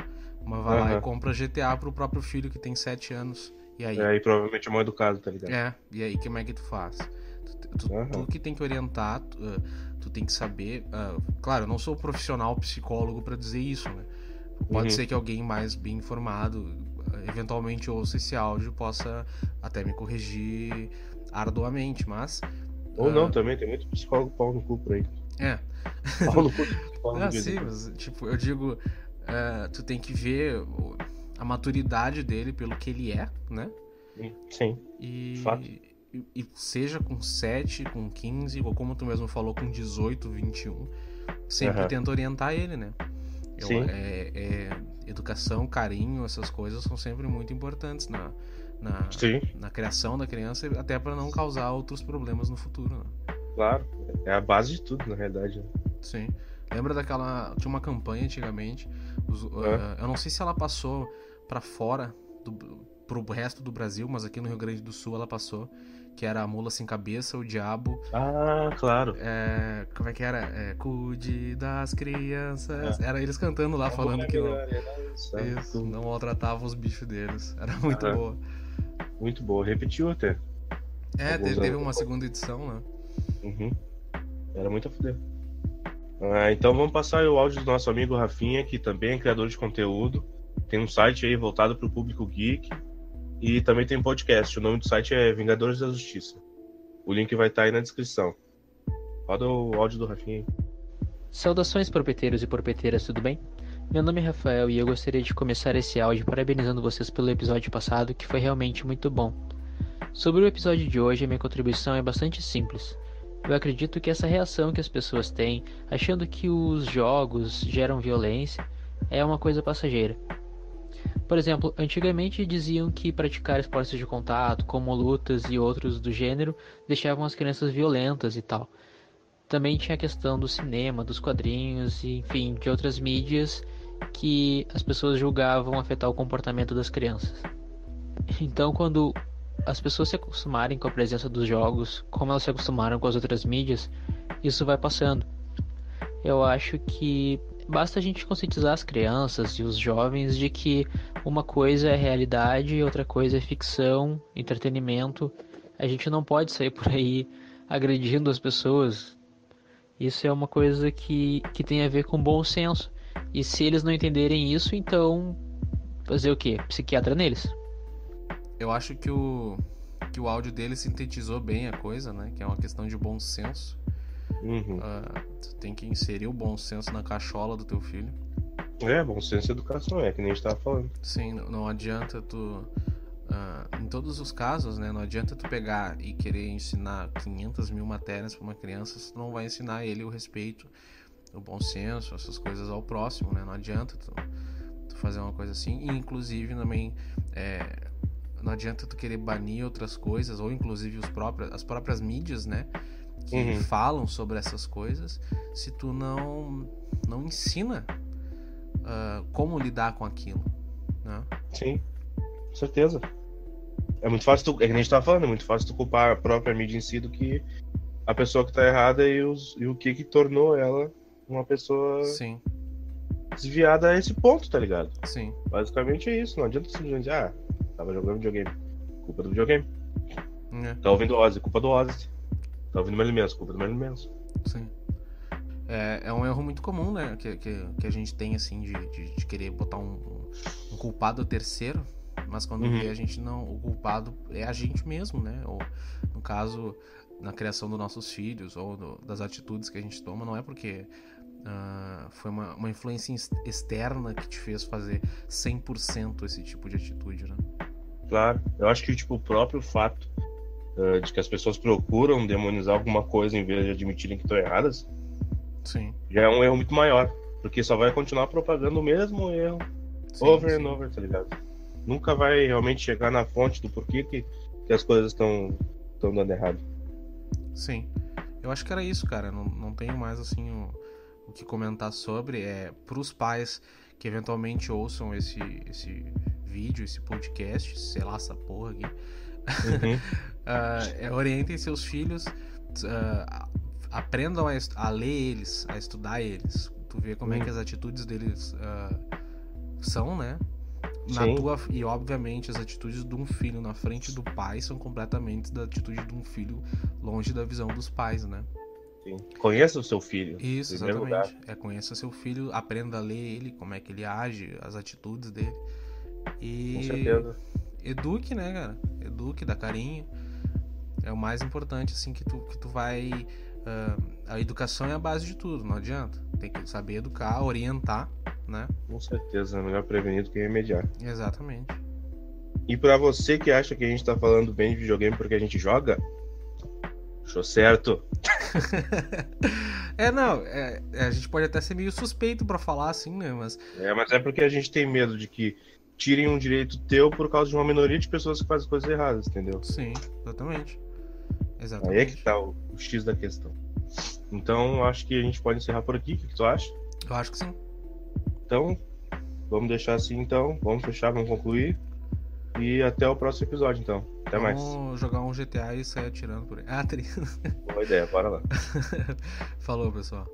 Uma 0.45 0.61
vai 0.61 0.81
lá 0.81 0.99
e 0.99 1.01
compra 1.01 1.33
GTA 1.33 1.77
pro 1.77 1.93
próprio 1.93 2.21
filho 2.21 2.51
que 2.51 2.59
tem 2.59 2.75
7 2.75 3.15
anos. 3.15 3.55
E 3.79 3.85
aí? 3.85 3.99
É, 3.99 4.07
aí 4.07 4.21
provavelmente 4.21 4.69
é 4.69 4.71
mal 4.71 4.81
educado, 4.81 5.19
tá 5.19 5.31
ligado? 5.31 5.53
É, 5.53 5.75
e 5.91 6.03
aí 6.03 6.19
como 6.19 6.39
é 6.39 6.45
que 6.45 6.53
tu 6.53 6.63
faz? 6.63 7.09
Tu, 7.45 7.69
tu, 7.79 7.95
Aham. 7.95 8.11
tu 8.11 8.27
que 8.27 8.39
tem 8.39 8.55
que 8.55 8.63
orientar, 8.63 9.21
tu, 9.21 9.39
ah, 9.43 9.61
tu 10.01 10.11
tem 10.11 10.25
que 10.25 10.33
saber. 10.33 10.85
ah, 10.93 11.17
claro, 11.41 11.65
eu 11.65 11.69
não 11.69 11.79
sou 11.79 11.97
profissional 11.97 12.55
psicólogo 12.57 13.23
pra 13.23 13.37
dizer 13.37 13.61
isso, 13.61 13.89
né? 13.91 14.05
Pode 14.71 14.91
Uhum. 14.91 14.97
ser 14.97 15.07
que 15.07 15.15
alguém 15.15 15.43
mais 15.43 15.75
bem 15.75 15.97
informado, 15.97 16.77
ah, 17.13 17.25
eventualmente 17.29 17.91
ouça 17.91 18.17
esse 18.17 18.37
áudio, 18.37 18.73
possa 18.73 19.27
até 19.61 19.85
me 19.85 19.93
corrigir 19.95 20.91
arduamente, 21.33 22.09
mas. 22.09 22.41
Ou 22.97 23.09
ah, 23.09 23.13
não, 23.13 23.31
também, 23.31 23.57
tem 23.57 23.69
muito 23.69 23.87
psicólogo 23.89 24.31
pau 24.37 24.53
no 24.53 24.63
cu 24.63 24.79
por 24.79 24.95
aí. 24.95 25.05
É. 25.45 25.59
Pau 26.27 26.43
no 26.43 26.53
cu. 26.53 26.67
pau 27.03 27.15
no 27.15 27.21
cu, 27.27 27.33
sim, 27.33 27.39
assim. 27.39 27.61
mas, 27.61 27.93
tipo, 27.97 28.27
eu 28.27 28.37
digo, 28.37 28.79
ah, 29.27 29.69
tu 29.73 29.83
tem 29.83 29.99
que 29.99 30.13
ver 30.13 30.63
a 31.39 31.45
maturidade 31.45 32.23
dele 32.23 32.53
pelo 32.53 32.77
que 32.77 32.91
ele 32.91 33.13
é, 33.13 33.29
né? 33.51 33.71
Sim. 34.51 34.79
E, 35.01 35.41
Fato. 35.43 35.67
e, 35.67 35.83
e 36.35 36.47
seja 36.55 37.01
com 37.01 37.21
7, 37.21 37.85
com 37.85 38.09
15, 38.11 38.61
ou 38.63 38.75
como 38.75 38.95
tu 38.95 39.05
mesmo 39.07 39.27
falou, 39.27 39.55
com 39.55 39.71
18, 39.71 40.31
21, 40.31 40.89
sempre 41.49 41.81
Aham. 41.81 41.89
tenta 41.89 42.11
orientar 42.11 42.53
ele, 42.53 42.77
né? 42.77 42.93
Eu- 43.59 43.69
Sim. 43.69 43.87
é, 43.89 44.31
é, 44.35 44.71
educação, 45.07 45.67
carinho, 45.67 46.25
essas 46.25 46.51
coisas 46.51 46.85
são 46.85 46.97
sempre 46.97 47.27
muito 47.27 47.53
importantes 47.53 48.09
na, 48.09 48.31
na, 48.81 49.09
na 49.59 49.71
criação 49.71 50.17
da 50.19 50.27
criança, 50.27 50.67
até 50.79 50.99
para 50.99 51.17
não 51.17 51.31
causar 51.31 51.71
outros 51.73 52.03
problemas 52.03 52.49
no 52.51 52.57
futuro, 52.57 52.99
né? 52.99 53.35
Claro. 53.55 53.85
É 54.25 54.33
a 54.33 54.41
base 54.41 54.73
de 54.73 54.83
tudo, 54.83 55.07
na 55.09 55.15
realidade. 55.15 55.59
né? 55.59 55.65
Sim. 56.01 56.29
Lembra 56.73 56.95
daquela. 56.95 57.55
Tinha 57.59 57.69
uma 57.69 57.81
campanha 57.81 58.25
antigamente. 58.25 58.89
os- 59.29 59.45
É. 59.45 59.75
ah, 59.75 59.97
eu 60.01 60.09
não 60.09 60.17
sei 60.17 60.31
se 60.31 60.41
ela 60.43 60.55
passou 60.55 61.07
pra 61.49 61.61
fora, 61.61 62.15
do, 62.45 62.53
pro 63.07 63.23
resto 63.33 63.63
do 63.63 63.71
Brasil, 63.71 64.09
mas 64.09 64.25
aqui 64.25 64.41
no 64.41 64.49
Rio 64.49 64.57
Grande 64.57 64.81
do 64.83 64.93
Sul 64.93 65.15
ela 65.15 65.27
passou. 65.27 65.69
Que 66.15 66.27
era 66.27 66.43
a 66.43 66.47
mula 66.47 66.69
sem 66.71 66.85
cabeça, 66.85 67.39
o 67.39 67.45
diabo. 67.45 67.99
Ah, 68.13 68.69
claro. 68.79 69.15
é, 69.19 69.87
como 69.97 70.11
é 70.11 70.13
que 70.13 70.23
era? 70.23 70.41
É, 70.41 70.75
Cuide 70.75 71.55
das 71.57 71.95
crianças. 71.95 73.01
Era 73.01 73.23
eles 73.23 73.39
cantando 73.39 73.77
É 73.77 73.79
lá, 73.79 73.91
falando 73.91 74.27
que 74.27 74.39
não, 74.39 74.55
Isso, 75.15 75.39
isso, 75.39 75.87
não 75.87 76.03
maltratavam 76.05 76.67
os 76.67 76.75
bichos 76.75 77.09
deles. 77.09 77.57
Era 77.59 77.75
muito 77.79 78.05
Aham. 78.07 78.15
boa. 78.17 78.37
Muito 79.19 79.43
boa. 79.43 79.65
Repetiu 79.65 80.11
até. 80.11 80.37
É, 81.17 81.39
teve, 81.39 81.59
teve 81.61 81.77
uma 81.77 81.95
segunda 81.95 82.27
edição, 82.27 82.67
né? 82.75 82.83
Uhum. 83.43 83.71
Era 84.55 84.71
muito 84.71 84.89
a 84.89 84.91
fuder. 84.91 85.17
Ah, 86.21 86.53
então 86.53 86.73
vamos 86.75 86.93
passar 86.93 87.27
o 87.27 87.39
áudio 87.39 87.61
do 87.61 87.67
nosso 87.67 87.91
amigo 87.91 88.17
Rafinha, 88.17 88.65
que 88.65 88.79
também 88.79 89.13
é 89.13 89.19
criador 89.19 89.49
de 89.49 89.59
conteúdo. 89.59 90.25
Tem 90.69 90.79
um 90.79 90.87
site 90.87 91.27
aí 91.27 91.35
voltado 91.35 91.77
para 91.77 91.87
o 91.87 91.91
público 91.91 92.27
geek. 92.27 92.69
E 93.41 93.61
também 93.61 93.85
tem 93.85 93.99
um 93.99 94.03
podcast. 94.03 94.57
O 94.57 94.63
nome 94.63 94.79
do 94.79 94.89
site 94.89 95.15
é 95.15 95.33
Vingadores 95.33 95.81
da 95.81 95.89
Justiça. 95.89 96.37
O 97.05 97.13
link 97.13 97.35
vai 97.35 97.49
estar 97.49 97.65
aí 97.65 97.73
na 97.73 97.81
descrição. 97.81 98.33
Roda 99.27 99.49
o 99.49 99.75
áudio 99.75 99.99
do 99.99 100.07
Rafinha 100.07 100.39
aí. 100.39 100.47
Saudações 101.31 101.91
porpeteiros 101.91 102.43
e 102.43 102.47
porpeteiras, 102.47 103.05
tudo 103.05 103.21
bem? 103.21 103.41
Meu 103.91 104.03
nome 104.03 104.21
é 104.21 104.25
Rafael 104.25 104.71
e 104.71 104.79
eu 104.79 104.87
gostaria 104.87 105.23
de 105.23 105.35
começar 105.35 105.75
esse 105.75 106.01
áudio 106.01 106.25
parabenizando 106.25 106.81
vocês 106.81 107.11
pelo 107.11 107.31
episódio 107.31 107.71
passado, 107.71 108.15
que 108.15 108.27
foi 108.27 108.39
realmente 108.39 108.87
muito 108.87 109.11
bom. 109.11 109.35
Sobre 110.13 110.43
o 110.43 110.47
episódio 110.47 110.87
de 110.87 111.01
hoje, 111.01 111.25
a 111.25 111.27
minha 111.27 111.39
contribuição 111.39 111.95
é 111.95 112.03
bastante 112.03 112.41
simples. 112.41 112.97
Eu 113.49 113.55
acredito 113.55 114.01
que 114.01 114.11
essa 114.11 114.27
reação 114.27 114.73
que 114.73 114.81
as 114.81 114.89
pessoas 114.89 115.31
têm, 115.31 115.65
achando 115.91 116.27
que 116.27 116.49
os 116.49 116.85
jogos 116.85 117.61
geram 117.61 118.01
violência, 118.01 118.65
é 119.11 119.25
uma 119.25 119.39
coisa 119.39 119.63
passageira. 119.63 120.17
Por 121.27 121.39
exemplo, 121.39 121.75
antigamente 121.77 122.47
diziam 122.47 122.91
que 122.91 123.11
praticar 123.11 123.59
esportes 123.59 123.99
de 123.99 124.07
contato, 124.07 124.65
como 124.65 124.95
lutas 124.95 125.45
e 125.51 125.59
outros 125.59 125.99
do 125.99 126.13
gênero, 126.13 126.55
deixavam 126.87 127.25
as 127.25 127.35
crianças 127.35 127.73
violentas 127.73 128.37
e 128.37 128.43
tal. 128.43 128.69
Também 129.49 129.77
tinha 129.77 129.95
a 129.95 129.99
questão 129.99 130.39
do 130.39 130.47
cinema, 130.47 131.05
dos 131.05 131.19
quadrinhos 131.19 132.05
e, 132.05 132.19
enfim, 132.19 132.55
de 132.55 132.71
outras 132.71 132.99
mídias 132.99 133.63
que 134.13 134.67
as 134.73 134.83
pessoas 134.83 135.19
julgavam 135.19 135.79
afetar 135.79 136.09
o 136.09 136.15
comportamento 136.15 136.75
das 136.75 136.89
crianças. 136.89 137.43
Então, 138.41 138.73
quando 138.73 139.13
as 139.65 139.81
pessoas 139.81 140.09
se 140.09 140.17
acostumarem 140.17 140.79
com 140.79 140.89
a 140.89 140.91
presença 140.91 141.29
dos 141.29 141.47
jogos, 141.47 142.05
como 142.11 142.33
elas 142.33 142.43
se 142.43 142.51
acostumaram 142.51 142.99
com 142.99 143.07
as 143.07 143.15
outras 143.15 143.45
mídias, 143.45 143.91
isso 144.43 144.65
vai 144.65 144.77
passando. 144.77 145.25
Eu 146.25 146.43
acho 146.43 146.79
que 146.79 147.41
basta 147.69 147.99
a 147.99 148.03
gente 148.03 148.27
conscientizar 148.27 148.73
as 148.73 148.83
crianças 148.83 149.59
e 149.59 149.63
os 149.63 149.77
jovens 149.77 150.37
de 150.37 150.51
que 150.51 150.87
uma 151.25 151.43
coisa 151.43 151.91
é 151.91 151.97
realidade 151.97 152.83
outra 152.83 153.05
coisa 153.05 153.39
é 153.39 153.41
ficção, 153.41 154.21
entretenimento. 154.35 155.31
A 155.79 155.87
gente 155.87 156.11
não 156.11 156.23
pode 156.23 156.53
sair 156.53 156.71
por 156.71 156.89
aí 156.89 157.29
agredindo 157.69 158.31
as 158.31 158.39
pessoas. 158.39 159.17
Isso 159.99 160.27
é 160.27 160.33
uma 160.33 160.49
coisa 160.49 160.91
que, 160.91 161.41
que 161.55 161.63
tem 161.63 161.85
a 161.85 161.89
ver 161.89 162.05
com 162.05 162.23
bom 162.23 162.43
senso. 162.43 162.91
E 163.33 163.43
se 163.43 163.65
eles 163.65 163.83
não 163.83 163.93
entenderem 163.93 164.53
isso, 164.53 164.75
então 164.75 165.37
fazer 166.05 166.31
o 166.31 166.37
quê? 166.37 166.59
Psiquiatra 166.69 167.15
neles. 167.15 167.47
Eu 168.63 168.71
acho 168.71 168.95
que 168.95 169.11
o, 169.11 169.59
que 170.13 170.21
o 170.21 170.29
áudio 170.29 170.53
dele 170.53 170.77
sintetizou 170.77 171.41
bem 171.41 171.67
a 171.67 171.77
coisa, 171.77 172.13
né? 172.13 172.33
Que 172.37 172.45
é 172.45 172.47
uma 172.47 172.57
questão 172.57 172.87
de 172.87 172.97
bom 172.97 173.19
senso. 173.19 173.77
Uhum. 174.41 174.77
Uh, 174.77 175.41
tu 175.41 175.57
tem 175.57 175.75
que 175.75 175.85
inserir 175.85 176.29
o 176.29 176.33
bom 176.33 176.57
senso 176.57 176.93
na 176.93 177.03
cachola 177.03 177.57
do 177.57 177.65
teu 177.65 177.81
filho. 177.81 178.15
É, 178.81 179.03
bom 179.03 179.21
senso 179.21 179.51
e 179.51 179.53
educação, 179.53 179.99
é 180.01 180.13
que 180.13 180.23
nem 180.23 180.31
a 180.31 180.35
gente 180.35 180.45
tava 180.45 180.55
falando. 180.61 180.89
Sim, 181.03 181.33
não, 181.33 181.51
não 181.51 181.69
adianta 181.69 182.23
tu. 182.23 182.65
Uh, 183.29 183.83
em 183.83 183.89
todos 183.89 184.21
os 184.21 184.31
casos, 184.31 184.79
né? 184.79 184.93
Não 184.93 185.01
adianta 185.01 185.35
tu 185.35 185.49
pegar 185.49 186.01
e 186.01 186.13
querer 186.13 186.47
ensinar 186.49 187.09
500 187.21 187.69
mil 187.71 187.85
matérias 187.85 188.37
para 188.37 188.45
uma 188.45 188.55
criança 188.55 188.97
se 188.97 189.13
tu 189.13 189.19
não 189.19 189.33
vai 189.33 189.47
ensinar 189.47 189.85
ele 189.85 190.05
o 190.05 190.09
respeito, 190.09 190.69
o 191.35 191.41
bom 191.41 191.61
senso, 191.61 192.15
essas 192.15 192.39
coisas 192.39 192.69
ao 192.69 192.81
próximo, 192.81 193.33
né? 193.33 193.43
Não 193.45 193.55
adianta 193.55 193.97
tu, 193.97 194.15
tu 194.89 194.97
fazer 194.99 195.19
uma 195.19 195.33
coisa 195.33 195.51
assim. 195.51 195.81
E, 195.81 195.89
inclusive, 195.89 196.55
também. 196.55 196.95
É, 197.35 197.91
não 198.43 198.53
adianta 198.53 198.87
tu 198.87 198.97
querer 198.97 199.17
banir 199.17 199.65
outras 199.65 199.97
coisas, 199.97 200.41
ou 200.41 200.51
inclusive 200.51 200.99
os 200.99 201.09
próprios, 201.11 201.53
as 201.53 201.63
próprias 201.63 202.01
mídias, 202.01 202.47
né? 202.47 202.67
Que 203.27 203.37
uhum. 203.37 203.61
falam 203.61 204.07
sobre 204.07 204.39
essas 204.39 204.67
coisas, 204.67 205.21
se 205.55 205.71
tu 205.71 205.93
não, 205.93 206.69
não 207.07 207.25
ensina 207.25 207.87
uh, 208.79 209.25
como 209.33 209.59
lidar 209.59 209.95
com 209.95 210.05
aquilo. 210.05 210.43
Né? 211.05 211.23
Sim, 211.53 211.81
com 212.17 212.55
certeza. 212.55 213.01
É 214.01 214.09
muito 214.09 214.25
fácil 214.25 214.53
tu, 214.53 214.63
é 214.63 214.67
que 214.67 214.73
a 214.73 214.77
gente 214.77 214.91
tava 214.91 215.05
falando, 215.05 215.25
é 215.25 215.29
muito 215.29 215.45
fácil 215.45 215.69
tu 215.69 215.75
culpar 215.75 216.11
a 216.11 216.17
própria 216.17 216.55
mídia 216.55 216.77
em 216.77 216.81
si 216.81 216.99
do 216.99 217.09
que 217.09 217.43
a 218.07 218.15
pessoa 218.15 218.45
que 218.45 218.53
tá 218.53 218.67
errada 218.67 219.09
e, 219.09 219.23
os, 219.23 219.55
e 219.59 219.67
o 219.67 219.75
que 219.75 219.95
que 219.95 220.03
tornou 220.03 220.57
ela 220.57 220.91
uma 221.29 221.45
pessoa 221.45 222.03
Sim. 222.05 222.41
desviada 223.35 223.91
a 223.91 223.99
esse 223.99 224.13
ponto, 224.13 224.51
tá 224.51 224.59
ligado? 224.59 224.91
Sim. 225.05 225.33
Basicamente 225.49 226.11
é 226.11 226.21
isso. 226.21 226.39
Não 226.39 226.47
adianta 226.47 226.69
simplesmente, 226.69 227.09
ah, 227.09 227.33
Tava 227.83 227.95
jogando 227.95 228.15
videogame. 228.15 228.57
Culpa 229.05 229.25
do 229.25 229.29
videogame. 229.31 229.67
É. 230.53 230.75
Tá 230.75 230.93
ouvindo 230.93 231.17
Ozzy, 231.17 231.41
culpa 231.41 231.61
do 231.61 231.69
Ozzy. 231.69 232.09
Tá 232.73 232.79
ouvindo 232.79 232.97
Merlin 232.97 233.21
Manson, 233.21 233.39
culpa 233.39 233.53
do 233.55 233.59
Merlin 233.59 233.75
Manson. 233.75 234.09
Sim. 234.47 234.69
É, 235.67 236.03
é 236.05 236.13
um 236.13 236.25
erro 236.25 236.45
muito 236.45 236.63
comum, 236.63 236.93
né? 236.93 237.17
Que, 237.17 237.37
que, 237.37 237.67
que 237.81 237.87
a 237.89 237.91
gente 237.91 238.15
tem, 238.15 238.37
assim, 238.37 238.61
de, 238.61 238.73
de, 238.73 239.17
de 239.17 239.27
querer 239.27 239.51
botar 239.51 239.79
um, 239.79 240.31
um, 240.71 240.77
culpado 240.77 241.25
terceiro. 241.25 241.85
Mas 242.29 242.47
quando 242.47 242.67
uhum. 242.67 242.79
vê, 242.79 242.89
a 242.89 242.95
gente 242.95 243.21
não. 243.21 243.53
O 243.53 243.59
culpado 243.59 244.15
é 244.31 244.45
a 244.45 244.53
gente 244.53 244.87
mesmo, 244.87 245.21
né? 245.21 245.43
Ou, 245.45 245.59
no 246.15 246.21
caso, 246.21 246.77
na 247.21 247.33
criação 247.33 247.69
dos 247.69 247.81
nossos 247.81 248.13
filhos, 248.13 248.57
ou 248.57 248.77
do, 248.77 249.01
das 249.05 249.21
atitudes 249.21 249.69
que 249.69 249.79
a 249.79 249.83
gente 249.83 250.01
toma, 250.05 250.25
não 250.25 250.37
é 250.37 250.43
porque 250.43 250.87
Uh, 251.43 252.09
foi 252.13 252.31
uma, 252.31 252.55
uma 252.55 252.71
influência 252.71 253.13
externa 253.45 254.15
que 254.15 254.29
te 254.29 254.39
fez 254.39 254.63
fazer 254.63 255.03
100% 255.29 256.25
esse 256.25 256.41
tipo 256.45 256.71
de 256.71 256.77
atitude, 256.77 257.25
né? 257.25 257.35
Claro, 258.13 258.43
eu 258.59 258.69
acho 258.69 258.85
que 258.85 258.95
tipo, 258.95 259.15
o 259.15 259.19
próprio 259.19 259.63
fato 259.63 260.07
uh, 260.77 261.01
de 261.01 261.11
que 261.11 261.19
as 261.19 261.27
pessoas 261.27 261.57
procuram 261.57 262.27
demonizar 262.27 262.75
alguma 262.75 263.03
coisa 263.03 263.39
em 263.39 263.43
vez 263.43 263.65
de 263.65 263.71
admitirem 263.71 264.19
que 264.19 264.25
estão 264.25 264.37
erradas, 264.37 264.87
sim. 265.65 265.95
já 266.11 266.21
é 266.21 266.29
um 266.29 266.45
erro 266.45 266.57
muito 266.57 266.75
maior, 266.75 267.11
porque 267.41 267.65
só 267.65 267.75
vai 267.75 267.91
continuar 267.91 268.27
propagando 268.27 268.79
o 268.79 268.83
mesmo 268.83 269.31
erro 269.31 269.57
sim, 270.13 270.27
over 270.27 270.51
sim. 270.51 270.57
and 270.63 270.71
over, 270.71 270.91
tá 270.91 271.01
ligado? 271.01 271.27
Nunca 271.87 272.15
vai 272.15 272.47
realmente 272.47 272.83
chegar 272.83 273.11
na 273.11 273.25
fonte 273.25 273.63
do 273.63 273.71
porquê 273.71 274.05
que, 274.05 274.23
que 274.67 274.73
as 274.75 274.83
coisas 274.83 275.13
estão 275.13 275.57
dando 275.99 276.31
errado. 276.31 276.59
Sim. 277.55 277.89
Eu 278.43 278.51
acho 278.51 278.63
que 278.63 278.73
era 278.75 278.85
isso, 278.85 279.07
cara. 279.07 279.33
Não, 279.33 279.47
não 279.47 279.73
tenho 279.73 279.97
mais 279.97 280.21
assim 280.21 280.51
o, 280.51 280.71
o 281.29 281.33
que 281.33 281.47
comentar 281.47 281.91
sobre. 281.95 282.43
É 282.43 282.73
para 282.87 282.99
os 282.99 283.11
pais 283.11 283.63
que 283.99 284.07
eventualmente 284.07 284.71
ouçam 284.71 285.15
esse, 285.15 285.41
esse 285.67 286.05
vídeo, 286.45 286.85
esse 286.85 287.01
podcast, 287.01 287.79
sei 287.79 288.03
lá, 288.03 288.17
essa 288.17 288.35
porra 288.35 288.71
aqui. 288.73 288.85
Uhum. 288.85 289.95
uh, 289.95 290.01
é, 291.01 291.13
orientem 291.13 291.57
seus 291.59 291.85
filhos, 291.85 292.27
uh, 292.27 293.49
aprendam 293.91 294.47
a, 294.47 294.53
a, 294.77 294.91
ler 294.91 295.07
eles, 295.07 295.67
a 295.69 295.79
estudar 295.79 296.21
eles. 296.21 296.71
Tu 296.89 297.01
vê 297.01 297.17
como 297.17 297.33
uhum. 297.33 297.41
é 297.41 297.45
que 297.45 297.51
as 297.51 297.57
atitudes 297.57 298.05
deles 298.05 298.55
uh, 298.55 299.19
são, 299.81 300.17
né? 300.17 300.39
Na 301.09 301.25
Sim. 301.25 301.35
tua, 301.35 301.59
e 301.71 301.83
obviamente 301.85 302.51
as 302.51 302.57
atitudes 302.57 303.05
de 303.05 303.15
um 303.15 303.27
filho 303.27 303.61
na 303.61 303.75
frente 303.75 304.13
do 304.13 304.23
pai 304.23 304.61
são 304.61 304.79
completamente 304.79 305.53
da 305.53 305.65
atitude 305.65 306.05
de 306.07 306.15
um 306.15 306.25
filho 306.25 306.63
longe 307.03 307.33
da 307.33 307.45
visão 307.45 307.67
dos 307.69 307.89
pais, 307.89 308.25
né? 308.25 308.45
Sim. 309.03 309.17
Conheça 309.39 309.81
o 309.81 309.83
seu 309.83 310.01
filho. 310.01 310.41
Isso, 310.41 310.75
exatamente. 310.75 311.01
Lugar. 311.01 311.35
É, 311.47 311.55
conheça 311.55 311.95
seu 311.95 312.13
filho, 312.13 312.53
aprenda 312.53 312.99
a 312.99 313.01
ler 313.01 313.17
ele, 313.17 313.51
como 313.53 313.75
é 313.75 313.81
que 313.81 313.91
ele 313.91 314.05
age, 314.05 314.57
as 314.61 314.77
atitudes 314.77 315.31
dele. 315.31 315.55
E 316.41 316.75
Com 316.77 316.83
certeza. 316.83 317.37
eduque, 317.85 318.35
né, 318.35 318.53
cara? 318.53 318.79
Eduque, 319.01 319.45
dá 319.45 319.55
carinho. 319.55 320.07
É 321.03 321.13
o 321.13 321.17
mais 321.17 321.43
importante, 321.43 321.93
assim, 321.93 322.13
que 322.13 322.25
tu, 322.25 322.41
que 322.49 322.59
tu 322.59 322.69
vai. 322.69 323.11
Uh, 323.13 324.03
a 324.27 324.41
educação 324.41 324.89
é 324.89 324.93
a 324.93 324.99
base 324.99 325.27
de 325.27 325.37
tudo, 325.37 325.65
não 325.65 325.77
adianta. 325.77 326.19
Tem 326.39 326.51
que 326.51 326.69
saber 326.69 326.97
educar, 326.97 327.43
orientar, 327.43 328.09
né? 328.47 328.69
Com 328.89 329.01
certeza, 329.01 329.59
é 329.59 329.63
melhor 329.63 329.83
prevenir 329.85 330.25
do 330.25 330.31
que 330.31 330.39
remediar. 330.39 330.89
Exatamente. 331.01 331.67
E 332.69 332.77
para 332.77 332.97
você 332.97 333.39
que 333.39 333.51
acha 333.51 333.75
que 333.75 333.85
a 333.85 333.89
gente 333.89 334.05
tá 334.05 334.17
falando 334.17 334.53
bem 334.53 334.75
de 334.75 334.81
videogame 334.81 335.17
porque 335.17 335.35
a 335.35 335.39
gente 335.39 335.59
joga, 335.59 335.99
Achou 337.25 337.43
certo? 337.43 338.05
é, 339.97 340.11
não, 340.11 340.45
é, 340.45 340.83
a 340.99 341.11
gente 341.11 341.29
pode 341.29 341.47
até 341.47 341.61
ser 341.61 341.75
meio 341.75 341.91
suspeito 341.91 342.45
para 342.45 342.59
falar 342.59 342.91
assim, 342.91 343.17
né? 343.17 343.33
Mas... 343.33 343.59
É, 343.79 343.95
mas 343.95 344.11
é 344.11 344.19
porque 344.19 344.43
a 344.43 344.49
gente 344.49 344.71
tem 344.71 344.87
medo 344.87 345.17
de 345.17 345.29
que 345.29 345.57
tirem 346.03 346.27
um 346.27 346.37
direito 346.37 346.79
teu 346.81 347.11
por 347.11 347.31
causa 347.31 347.51
de 347.51 347.57
uma 347.57 347.65
minoria 347.65 347.99
de 347.99 348.09
pessoas 348.09 348.43
que 348.43 348.47
fazem 348.49 348.69
coisas 348.69 348.91
erradas, 348.91 349.29
entendeu? 349.29 349.63
Sim, 349.63 349.93
exatamente. 350.21 350.81
Exatamente. 351.61 351.97
Aí 351.97 352.03
é 352.03 352.07
que 352.07 352.17
tá 352.17 352.37
o, 352.39 352.57
o 352.73 352.79
X 352.79 353.05
da 353.05 353.15
questão. 353.15 353.53
Então, 354.33 354.85
acho 354.85 355.07
que 355.07 355.19
a 355.19 355.23
gente 355.23 355.41
pode 355.41 355.59
encerrar 355.59 355.83
por 355.83 355.95
aqui. 355.95 356.15
O 356.15 356.17
que, 356.17 356.27
que 356.27 356.35
tu 356.35 356.45
acha? 356.45 356.69
Eu 357.09 357.15
acho 357.15 357.31
que 357.31 357.39
sim. 357.39 357.55
Então, 358.45 358.77
vamos 359.49 359.69
deixar 359.69 359.95
assim 359.95 360.19
então. 360.19 360.59
Vamos 360.61 360.85
fechar, 360.85 361.13
vamos 361.13 361.29
concluir. 361.29 361.79
E 362.59 362.83
até 362.83 363.09
o 363.09 363.15
próximo 363.15 363.47
episódio, 363.49 363.81
então. 363.81 364.05
Até 364.27 364.39
Vamos 364.39 364.43
mais. 364.43 364.61
Vamos 364.61 365.01
jogar 365.01 365.21
um 365.21 365.31
GTA 365.31 365.75
e 365.77 365.85
sair 365.85 366.07
atirando 366.07 366.47
por 366.47 366.59
aí. 366.59 366.65
Ah, 366.67 366.85
tri... 366.85 367.05
Boa 367.73 367.85
ideia, 367.85 368.07
bora 368.07 368.29
lá. 368.29 368.43
Falou, 369.61 369.93
pessoal. 369.93 370.27